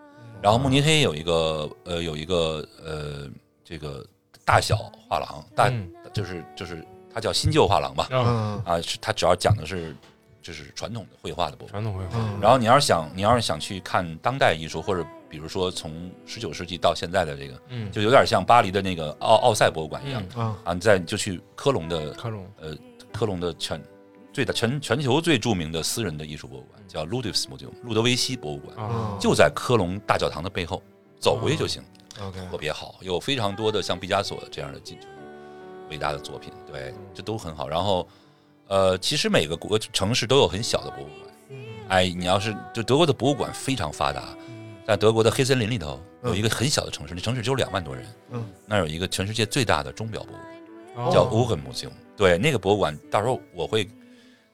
[0.43, 3.29] 然后慕尼黑有一个呃有一个呃
[3.65, 4.05] 这个
[4.45, 4.77] 大小
[5.09, 5.73] 画廊，大
[6.13, 8.09] 就是就是它叫新旧画廊吧，
[8.65, 9.95] 啊是它主要讲的是
[10.41, 11.71] 就是传统的绘画的部分。
[11.73, 12.19] 传统绘画。
[12.41, 17.61] 然后你要是想你要是想去看当代艺术，或者比如说从十九世纪到现在的这个，
[17.91, 20.23] 就有点像巴黎的那个奥奥赛博物馆一样。
[20.65, 22.47] 啊，你再就去科隆的科隆。
[22.61, 22.75] 呃
[23.11, 23.83] 科隆的全
[24.39, 26.81] 最大全全球最著名的私人的艺术博物馆。
[26.87, 28.77] 叫 Ludwig Museum，路德维希博物馆，
[29.19, 30.81] 就在科隆大教堂的背后，
[31.19, 31.83] 走过去就行。
[32.21, 34.97] OK，特别好，有非常多的像毕加索这样的进
[35.91, 37.69] 伟大的作品，对，这都很好。
[37.69, 38.07] 然后，
[38.69, 41.59] 呃，其实每个国城市都有很小的博物馆。
[41.89, 44.37] 哎，你要是就德国的博物馆非常发达，
[44.87, 48.07] 在德国的黑森林里头有一个很小的城市，那城市只有两万多人。
[48.31, 51.91] 嗯，那有一个全世界最大的钟表博物馆，叫 Uhren Museum。
[52.17, 53.89] 对，那个博物馆到时候我会。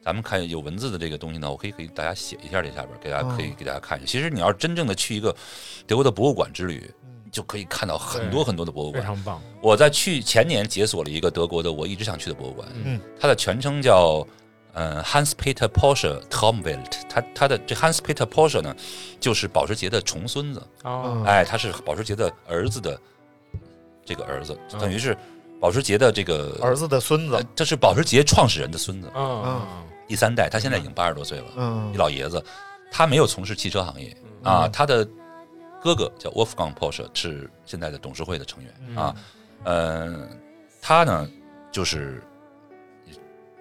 [0.05, 4.07] 咱们看有文字的这个东西呢，我可以给大家写一下这下边，给大家可以给大家看一下。
[4.07, 5.35] 其实你要真正的去一个
[5.87, 6.87] 德国的博物馆之旅，
[7.31, 9.41] 就可以看到很多很多的博物馆，非常棒。
[9.63, 14.23] 我在去前年解锁了一个德国的我一直想去的博物馆，嗯，它的全称叫
[14.73, 18.75] 呃 Hans Peter Porsche Tomwelt，它它的这 Hans Peter Porsche 呢，
[19.19, 23.01] 就是保时捷的重孙子，哦，哎，他是保时捷的儿子的
[24.05, 25.17] 这个儿子，等于是
[25.59, 29.61] 保时捷的这个儿子的孙子，这是保时捷创始人的孙子，嗯嗯。
[30.07, 32.43] 第三代，他现在已经八十多岁了，嗯，一老爷子，
[32.91, 34.67] 他没有从事汽车行业啊。
[34.67, 35.07] 他的
[35.81, 39.15] 哥哥叫 Wolfgang Porsche，是现在的董事会的成员啊。
[39.63, 40.29] 嗯，
[40.81, 41.29] 他呢，
[41.71, 42.21] 就是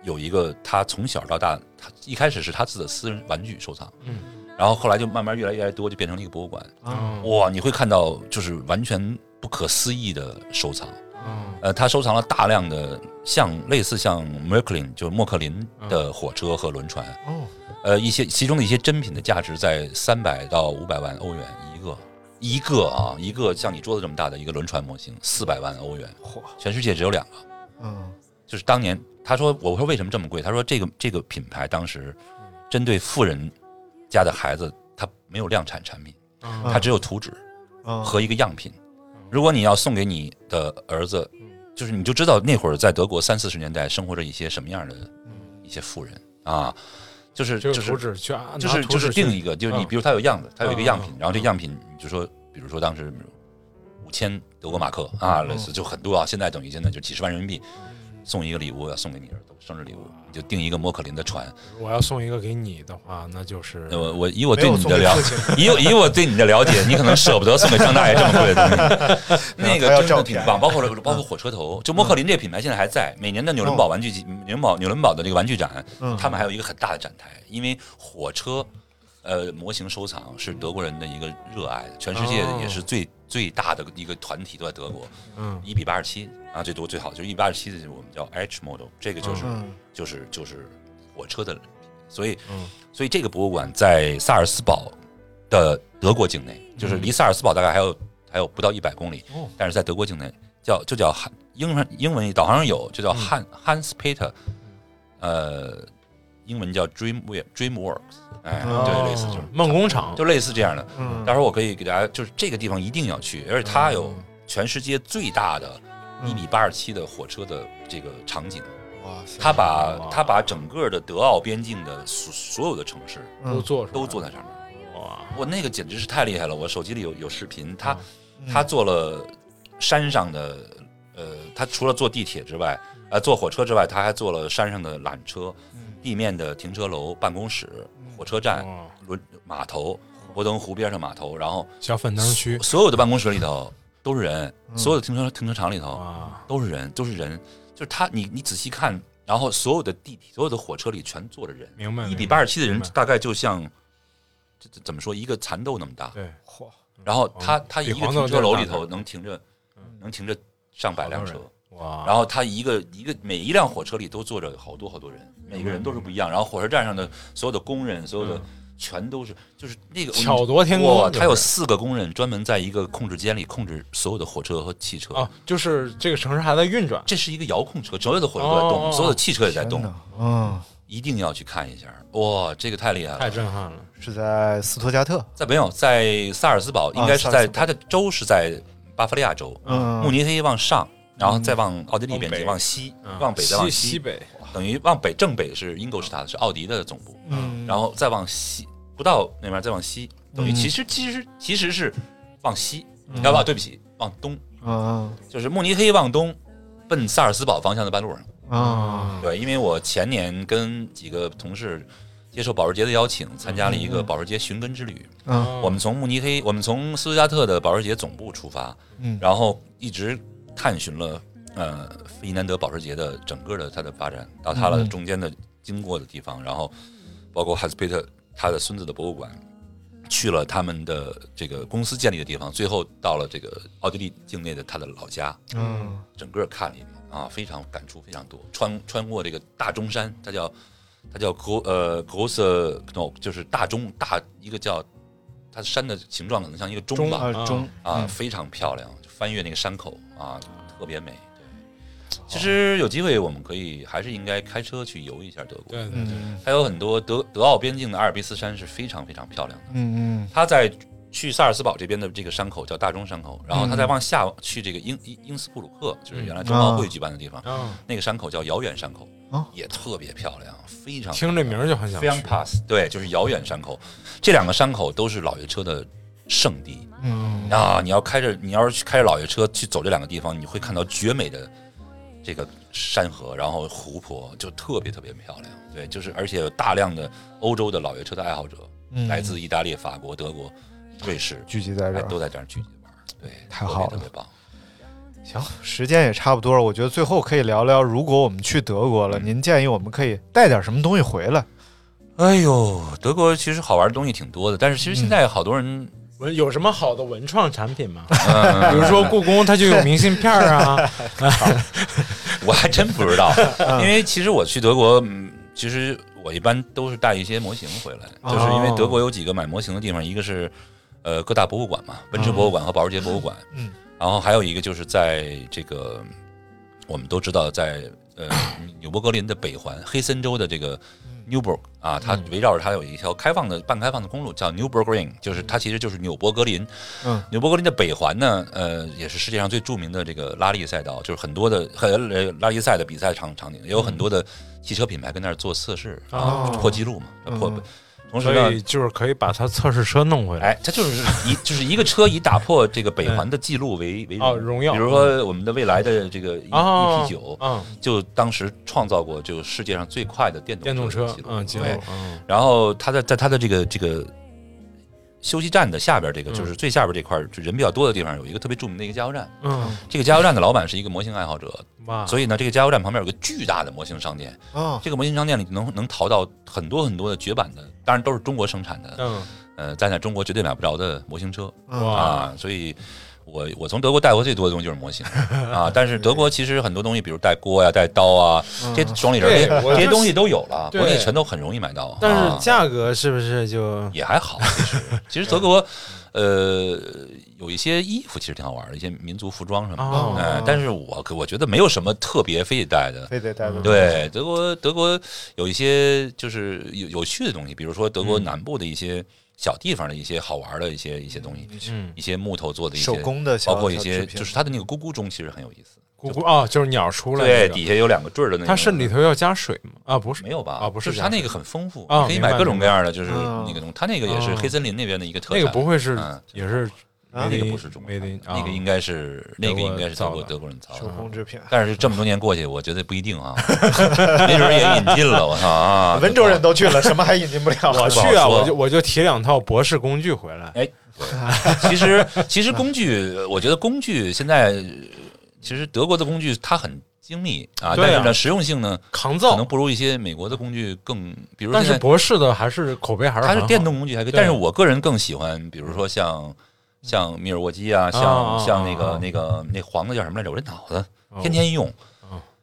[0.02, 4.18] 有一个他从小到大，他一开始是他自己的私人玩具收藏，嗯，
[4.58, 6.64] 然后后来就慢慢越来越来越多，就变成了一个博物馆。
[7.24, 10.86] 哇，你会看到就是完全不可思议的收藏。
[11.62, 17.06] 呃，他收藏了大量的像类似像 Merklin 就是莫克林的火车和轮船。
[17.26, 17.46] 哦，
[17.84, 21.42] 呃，一些其中的一些珍品的价值在三百到五百万欧元
[21.74, 21.98] 一个，
[22.38, 26.08] 一个啊，一个像你桌子这么大的一个轮船模型，四百万欧元。
[26.22, 26.42] 嚯！
[26.58, 27.30] 全世界只有两个。
[27.82, 28.12] 嗯，
[28.46, 30.42] 就是当年他说，我说为什么这么贵？
[30.42, 32.14] 他说这个这个品牌当时
[32.68, 33.50] 针对富人
[34.10, 36.14] 家的孩子，他没有量产产品，
[36.64, 37.32] 他只有图纸
[38.04, 38.70] 和一个样品。
[39.30, 41.28] 如果你要送给你的儿子，
[41.74, 44.96] 就是你就知道那会儿在德国三四十年代生活着一些什么样的
[45.62, 46.14] 一些富人
[46.44, 46.74] 啊，
[47.32, 47.80] 就是就是
[48.58, 53.12] 就是就是定一个，就是你比如他有样子，他有一个样品，然后这样品就说，比如说当时
[54.06, 57.60] 五千德国马克啊，类似就很多啊，现在等于现在就几十万人民币。
[58.24, 61.46] 送一个礼物要送给你儿子生日礼物，你就订一个莫可林的船。
[61.78, 69.44] 我要送一个给你的话，那就是我我 以我对你的了解，以以我对你的了解，你可能舍不得送给张大爷这么贵的东西。
[69.56, 73.14] 那个真的挺棒，包括包括火车头，就莫克林这个品牌现在还在。
[73.18, 75.84] 每年的纽伦堡玩具纽伦堡纽伦堡的这个玩具展，
[76.18, 78.64] 他们还有一个很大的展台，因为火车。
[79.24, 85.08] 呃，模型收藏是德国人的一个热爱，全世界也是最最大的一个团体都在德国。
[85.38, 89.42] 嗯，一比八十七啊，最多最好就是一比八十七的，我们叫 H model，这个就是
[89.94, 90.68] 就是就是
[91.16, 91.58] 火车的，
[92.06, 92.38] 所以
[92.92, 94.92] 所以这个博物馆在萨尔斯堡
[95.48, 97.96] 的德国境内，就是离萨尔斯堡大概还有
[98.30, 99.24] 还有不到一百公里，
[99.56, 100.30] 但是在德国境内
[100.62, 104.30] 叫就叫汉英文英文导航上有就叫汉 Hans Peter，
[105.20, 105.82] 呃，
[106.44, 107.22] 英文叫 Dream
[107.56, 108.20] Dreamworks。
[108.44, 110.86] 哎，对，类似就是梦工厂，就类似这样的。
[110.98, 114.14] 嗯，到时候我可以给大家，就是这个地方一定要去，而且它有
[114.46, 115.80] 全世界最大的
[116.26, 118.62] 一米八十七的火车的这个场景。
[119.04, 119.38] 哇塞！
[119.40, 125.02] 他把他把整个的德奥边境的所所有的城市都做都做在上面。
[125.02, 125.20] 哇！
[125.36, 126.54] 我那个简直是太厉害了！
[126.54, 127.96] 我手机里有有视频，他
[128.52, 129.26] 他做了
[129.78, 130.56] 山上的，
[131.16, 131.24] 呃，
[131.54, 132.78] 他除了坐地铁之外，
[133.10, 135.54] 呃，坐火车之外，他还做了山上的缆车、
[136.02, 137.68] 地面的停车楼、办公室。
[138.16, 138.64] 火车站、
[139.06, 139.98] 轮码头、
[140.32, 146.00] 博登湖边上码头，然后小粉灯区，所有的办公室里头都是人，所有的停车停车场里头
[146.46, 147.38] 都是人，都是人。
[147.74, 152.06] 就是他，你你仔细看，然后所有的地铁、所有的火车里全坐着人，明白？
[152.06, 153.68] 一比八十七的人，大概就像
[154.60, 156.08] 这怎么说，一个蚕豆那么大。
[156.10, 156.70] 对，嚯！
[157.02, 159.40] 然后他他一个停车楼里头能停着，
[159.98, 160.36] 能停着
[160.72, 161.40] 上百辆车。
[161.78, 162.04] 哇！
[162.06, 165.20] 然后他一个一个每一辆火车里都坐着好多好多人。
[165.46, 168.40] 每个人都是不一样，然后火车站上的所有的工人，所有的
[168.76, 171.12] 全都是，就是那个巧夺天工。
[171.12, 175.14] 他有四个工人专门在一个控制间里控制所有的火车和汽车。
[175.14, 179.94] 啊，就是这个城市还在运转，这是一个遥控车，所有的火车都在动，所有的汽车也在动。
[180.18, 183.76] 嗯，一定要去看一下，哇，这个太厉害了，太震撼了。
[184.00, 188.60] 是在斯托加特，在没有在萨尔斯堡，应该是在它的州是在
[188.96, 189.54] 巴伐利亚州，
[190.02, 190.88] 慕尼黑往上，
[191.18, 193.98] 然后再往奥地利边境往西，往北再往西。
[193.98, 194.20] 北。
[194.52, 201.92] 等于往北正北是英国是它的是奥迪的总部，嗯，然后再往西不到那边再往西，等于其实其实其实是
[202.42, 202.86] 往西，
[203.20, 206.32] 要不对不起，往东，啊，就是慕尼黑往东，
[206.88, 211.84] 奔萨尔斯堡方向的半路上，啊，对，因为我前年跟几个同事
[212.30, 220.16] 接受保时捷的邀请，参加了一个保时捷寻根之旅，嗯，我们从慕尼黑，我们从斯图加特的保时捷总部出发，嗯，然后一直
[220.56, 221.20] 探寻了。
[221.56, 225.32] 呃，费迪南德保时捷的整个的它的发展，到它的中间的
[225.62, 226.68] 经过的地方，然后
[227.32, 229.30] 包括哈斯佩特他的孙子的博物馆，
[230.08, 238.44] 去了他们的这个公司建立的地方，最后到了这个奥地利境内的他的老家，嗯，整个看了一遍啊，非常感触非常多。
[238.50, 240.52] 穿穿过这个大中山，它叫
[241.12, 244.84] 它叫格呃格瑟 no，就是大中大一个叫
[245.54, 248.90] 它山的形状可能像一个钟吧，钟啊，非常漂亮。
[249.06, 250.40] 翻越那个山口啊，
[250.78, 251.12] 特别美。
[252.26, 255.66] 其实有机会我们可以还是应该开车去游一下德国。
[255.68, 259.64] 对对对，它有很多德德奥边境的阿尔卑斯山是非常非常漂亮的。
[259.72, 260.70] 嗯嗯，它在
[261.14, 267.40] 去萨尔斯堡这边的这个山口叫大钟山口，然后他再往下去这个英英英斯布鲁克，就是原来冬奥会举办的地方，
[267.86, 269.08] 那个山口叫遥远山口，
[269.52, 272.00] 也特别漂亮，非常听这名就很想。
[272.00, 273.78] 非常 pass，对，就是遥远山口，
[274.20, 275.86] 这两个山口都是老爷车的
[276.26, 276.88] 圣地。
[277.02, 277.48] 嗯。
[277.48, 281.48] 啊，你要开着，你要是去开着老爷车去走这两个地方，你会看到绝美的。
[282.26, 287.08] 这个山河，然后湖泊就特别特别漂亮，对，就是而且有大量的
[287.40, 288.56] 欧洲的老爷车的爱好者，
[289.08, 290.50] 来自意大利、法国、德国、
[291.04, 292.92] 瑞士聚集在这儿，都在这儿聚集玩，
[293.22, 294.24] 对，太好了，特别棒。
[295.24, 301.44] 行，时间也差不多了，我觉得最后可以聊聊，如果我们去德国了，您建议我们可以带点什么东西回来？
[302.16, 305.88] 哎呦，德国其实好玩的东西挺多的，但是其实现在好多人。
[306.18, 308.04] 文有什么好的文创产品吗？
[308.70, 310.78] 比如说故宫，它就有明信片啊。
[312.46, 313.32] 我还真不知道，
[313.82, 315.02] 因为其实我去德国，
[315.56, 320.50] 其实我一般都是带一些模型回来，就是因为德国有几个买模型的地方，一个是
[321.04, 326.04] 呃各大博物馆嘛，奔驰博物馆和保时捷博物馆，嗯， 然后还有一个就是在这个
[326.88, 328.28] 我们都知道在呃
[328.80, 330.76] 纽博格林的北环黑森州的这个。
[331.26, 336.66] Newburg 啊，它围绕着它有一条开放的半开放的公路，叫 Newburg Ring，就是它其实就是纽博格林。
[337.02, 344.22] 嗯，纽博格林的北环呢，呃，也是世界上最著名的这个拉力赛道，就是很多的很拉力赛的比赛场场景，也有很多的
[344.60, 347.06] 汽车品牌跟那儿做测试啊，破纪录嘛，
[347.38, 347.50] 破。
[348.20, 350.48] 所以就是可以把它测试车弄回来。
[350.48, 354.72] 哎，它就是一就是一个车以打破这个北环的记录为为荣耀。
[354.72, 357.38] 比如说我们的未来的这个 E P 九，
[357.80, 361.06] 就当时创造过就世界上最快的电动电动车
[361.44, 361.64] 记录。
[362.26, 364.04] 然后它在在它的这个这个。
[365.24, 369.26] 休息站的下边这个就是最下边这块就人比较多的地方，有一个特别著名的一个加油站。
[369.42, 371.64] 嗯，这个加油站的老板是一个模型爱好者，
[372.06, 374.38] 所以呢，这个加油站旁边有个巨大的模型商店。
[374.52, 378.96] 哦，这个模型商店里能能淘到很多很多的绝版的，当然都是中国生产的。
[378.98, 379.22] 嗯，
[379.56, 381.50] 呃，在在中国绝对买不着的模型车。
[381.68, 382.76] 啊，所以。
[383.24, 385.04] 我我从德国带回最多的东西就是模型
[385.52, 388.44] 啊，但是德国其实很多东西，比如带锅呀、带刀啊，
[388.76, 391.96] 这双立人这些东西都有了，国内全都很容易买到。
[392.00, 394.38] 但是价格是不是就 也还好？
[394.40, 395.64] 其实其实德国
[396.12, 396.78] 呃
[397.38, 400.22] 有一些衣服其实挺好玩的，一些民族服装什么的。
[400.22, 403.60] 哎，但是我我觉得没有什么特别非得带的，非得带的。
[403.62, 405.00] 对，德国德国
[405.36, 409.04] 有一些就是有有趣的东西，比如说德国南部的一些。
[409.36, 415.78] 小地方的一些好玩的一些一些东西，嗯，一些木头做的一些手工的，包括一些就是它的那个咕咕钟，其实很有意思。
[415.96, 418.46] 咕咕啊，就是鸟出来，对，底下有两个坠儿的那个。
[418.46, 419.72] 它是里头要加水吗？
[419.84, 420.54] 啊，不是，没有吧？
[420.54, 423.72] 啊，不是，它那个很丰富，可以买各种各样的，就是那个东西。
[423.74, 425.38] 它那个也是黑森林那边的一个特产。
[425.38, 425.98] 那个不会是，
[426.32, 426.70] 也是。
[427.14, 427.92] 那个不是中国，
[428.26, 431.38] 那个应该是那个应该是德国德国人造的手工制品。
[431.48, 433.34] 但是这么多年过去，我觉得不一定啊，
[434.26, 435.24] 没准也引进了。
[435.24, 435.98] 我操啊！
[436.02, 437.56] 温州人都去了，什么还引进不了？
[437.72, 440.50] 我去啊，我就我就提两套博士工具回来。
[440.56, 440.68] 哎，
[441.68, 444.52] 其实其实工具，我觉得工具现在
[445.40, 451.14] 其实德国的工具它很精密啊，但是呢实用性呢抗造可能不如一些美国的工具更。
[451.36, 456.34] 比如但是博士的还是口碑还是它是电动工具还可以，但是我个人更喜欢，比如说像。
[456.84, 460.30] 像米尔沃基啊，像像那个那个那黄的叫什么来着？
[460.30, 460.84] 我这脑子
[461.22, 461.72] 天天用，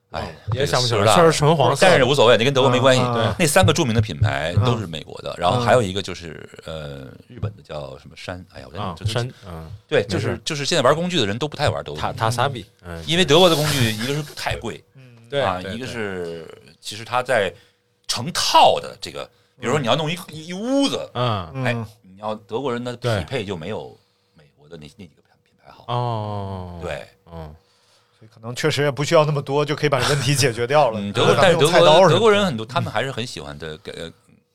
[0.09, 3.01] 哎，也想不起来，确实纯黄，但是无所谓，那跟德国没关系。
[3.37, 8.43] 那三个著名的品牌都是美国的，然后还有一个就是呃日本的叫什么山？
[8.51, 12.65] 哎呀，我这山，嗯，对，就是就是现在玩工具的人都不太玩德国，塔塔萨比，
[13.05, 14.83] 因为德国的工具一个是太贵，
[15.29, 16.47] 对啊，一个是
[16.81, 17.53] 其实它在
[18.07, 19.23] 成套的这个，
[19.59, 23.97] 比如说你要弄一一屋子，嗯，哎，你要德国人的匹配就没有。
[24.71, 25.85] 的那那几个品品牌好。
[25.87, 27.53] 哦，对，嗯，
[28.17, 30.99] 所以可能确实也不需要那么多，就可以把这问题解决掉了。
[31.11, 33.77] 德国，但是德国德国人很多，他们还是很喜欢的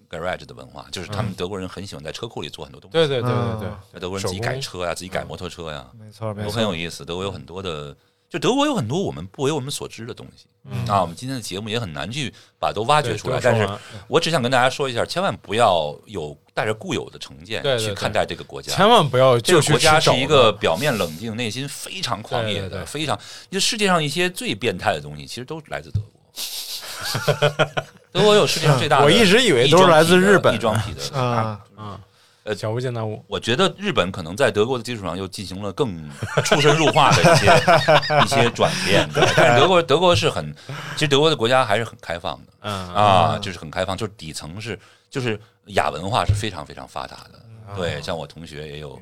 [0.09, 2.93] garage 的文化，就是他们德国人很喜欢在车库里做很多东西。
[2.93, 7.05] 对对对对对，德国人自己改车呀，自己改摩托车呀，没错没错，都很有意思。
[7.05, 7.95] 德国有很多的。
[8.29, 10.47] 就德国有很多我们不为我们所知的东西
[10.91, 13.39] 啊，我们今天的节目也很难去把都挖掘出来。
[13.41, 13.69] 但是
[14.09, 19.39] 我只想跟大家说一下，千万不要有带着固有的成见去看待这个国家，千万不要。
[19.39, 23.17] 这个国家是一个表面冷静、内心非常狂野的，非常。
[23.49, 26.11] 就世界上一些最变态的东西，其实都来自德国。
[28.11, 32.01] 德国有世界上最大的，我一直以为都是来自日本易装皮的啊啊。
[32.47, 33.23] 呃，小巫见大巫。
[33.27, 36.09] 我觉得日本可能在德国的基础上又进行了更
[36.45, 37.47] 出神入化的一些
[38.25, 39.09] 一些转变。
[39.13, 40.55] 但是德国，德国是很，
[40.95, 44.79] 其实德国的国家还是很开放的，嗯啊，就是很开放，就是底层是，
[45.11, 47.43] 就是亚文化是非常非常发达的。
[47.77, 48.97] 对，像我同学也有，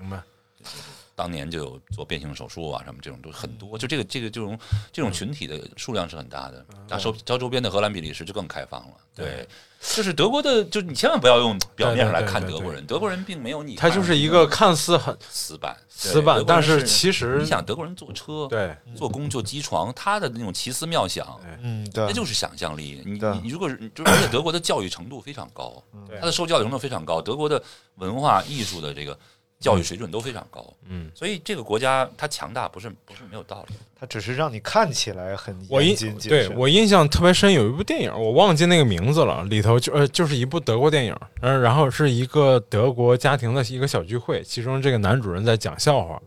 [1.14, 3.78] 当年就有做变性手术啊，什么这种都很多。
[3.78, 4.58] 就这个这个这种
[4.92, 6.64] 这种群体的数量是很大的。
[6.88, 8.94] 那周交周边的荷兰、比利时就更开放了。
[9.14, 9.46] 对，
[9.94, 13.76] 就是德国的，就是你千万不要用表面上来看德国人，德国人并没有你。
[13.76, 23.00] 他就是一个看似很死板、死板，但是其实你想德国人坐车、对做工就机床，他的那种奇思妙想，嗯，对，那就是想象力。
[23.06, 25.80] 你你如果是就是而且德国的教育程度非常高，
[26.18, 27.62] 他的受教育程度非常高，德国的
[27.94, 29.16] 文化艺术的这个。
[29.64, 46.20] 教育水准都非常高，嗯，所以这个国家它强大不是不是没有道理，它只是让你看起来很我印对我印象特别深，有一部电影我忘记那个名字了，里头就呃就是一部德国电影，嗯，然后是一个德国家庭的一个小聚会，其中这个男主人在讲笑话，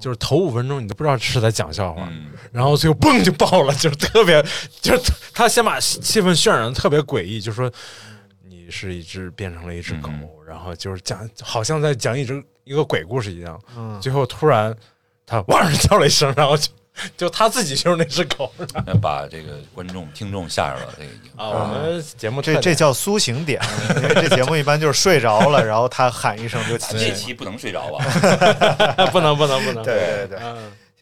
[0.00, 2.08] 就是头五分钟你都不知道是在讲笑话，
[2.52, 4.40] 然后最后嘣就爆了，就是特别
[4.80, 7.68] 就是他先把气氛渲染的特别诡异，就说
[8.48, 10.08] 你是一只变成了一只狗，
[10.46, 12.40] 然后就是讲好像在讲一只。
[12.66, 13.58] 一个鬼故事一样，
[14.02, 14.74] 最后突然
[15.24, 16.68] 他哇叫了一声，然后就
[17.16, 18.52] 就他自己就是那只狗，
[19.00, 20.92] 把这个观众听众吓着了。
[20.96, 23.62] 这个已经啊，我们节目这这叫苏醒点，
[23.96, 26.98] 因为这节目一般就是睡着了，然后他喊一声就起。
[26.98, 28.04] 这期不能睡着吧？
[29.12, 29.84] 不能不能不能。
[29.84, 30.38] 对对对。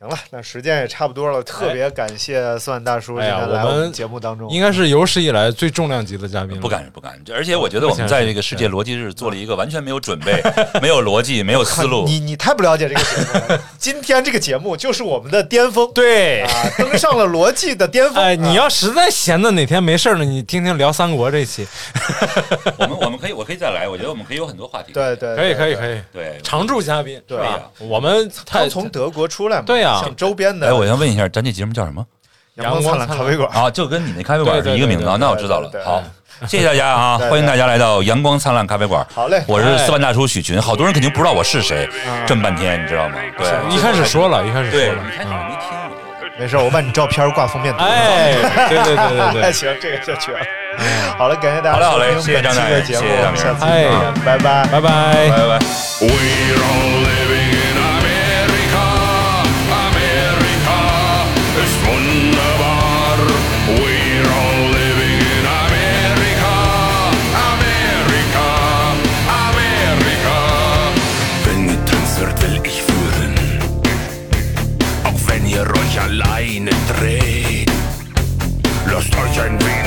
[0.04, 1.42] 行了，那时间也差不多了。
[1.42, 6.60] 特别感谢算大叔今天来我们节目当中，应该是有史以来最重量级的嘉宾。
[6.60, 10.42] 不敢不敢，而且我觉得我们在这个世界逻辑日做了一个完全没有准备、
[10.82, 12.04] 没有逻辑、没有思路。
[12.06, 13.60] 你你太不了解这个节目了。
[13.78, 18.16] 今天这个节目就是我们的巅峰，对啊，登上了逻辑的巅峰。
[18.22, 21.66] 哎，你要实在闲的哪天没事了，你听听聊三国这期。
[22.78, 23.88] 我们我们可以，我可以再来。
[23.88, 24.92] 我觉得我们可以有很多话题。
[24.92, 25.98] 对对，可以可以可以。
[26.12, 27.70] 对，常驻嘉宾，对吧？
[27.78, 30.74] 我们刚从德国出来嘛，对呀，像周边的。
[30.74, 32.04] 我先问一下，咱这节目叫什么？
[32.56, 35.04] 阳光灿烂咖啡馆啊，就跟你那咖啡馆是一个名字。
[35.18, 35.68] 那我知道了。
[35.84, 36.00] 好，
[36.46, 37.18] 谢谢大家啊！
[37.28, 39.04] 欢迎大家来到阳光灿烂咖啡馆。
[39.12, 40.62] 好嘞，我是四万大叔许群。
[40.62, 41.88] 好多人肯定不知道我是谁，
[42.26, 43.16] 这么半天，你知道吗？
[43.36, 45.68] 对，一开始说了，一开始说了，一开始没听。
[46.38, 47.74] 没事，我把你照片挂封面。
[47.76, 48.34] 哎，
[48.68, 50.38] 对对对对对， 行，这个就绝了。
[51.18, 51.90] 好了，感谢大家。
[51.90, 53.90] 好嘞，好嘞，谢谢张大爷，谢谢张明，下次见，
[54.24, 55.58] 拜拜，拜拜，拜拜。
[79.16, 79.83] urgent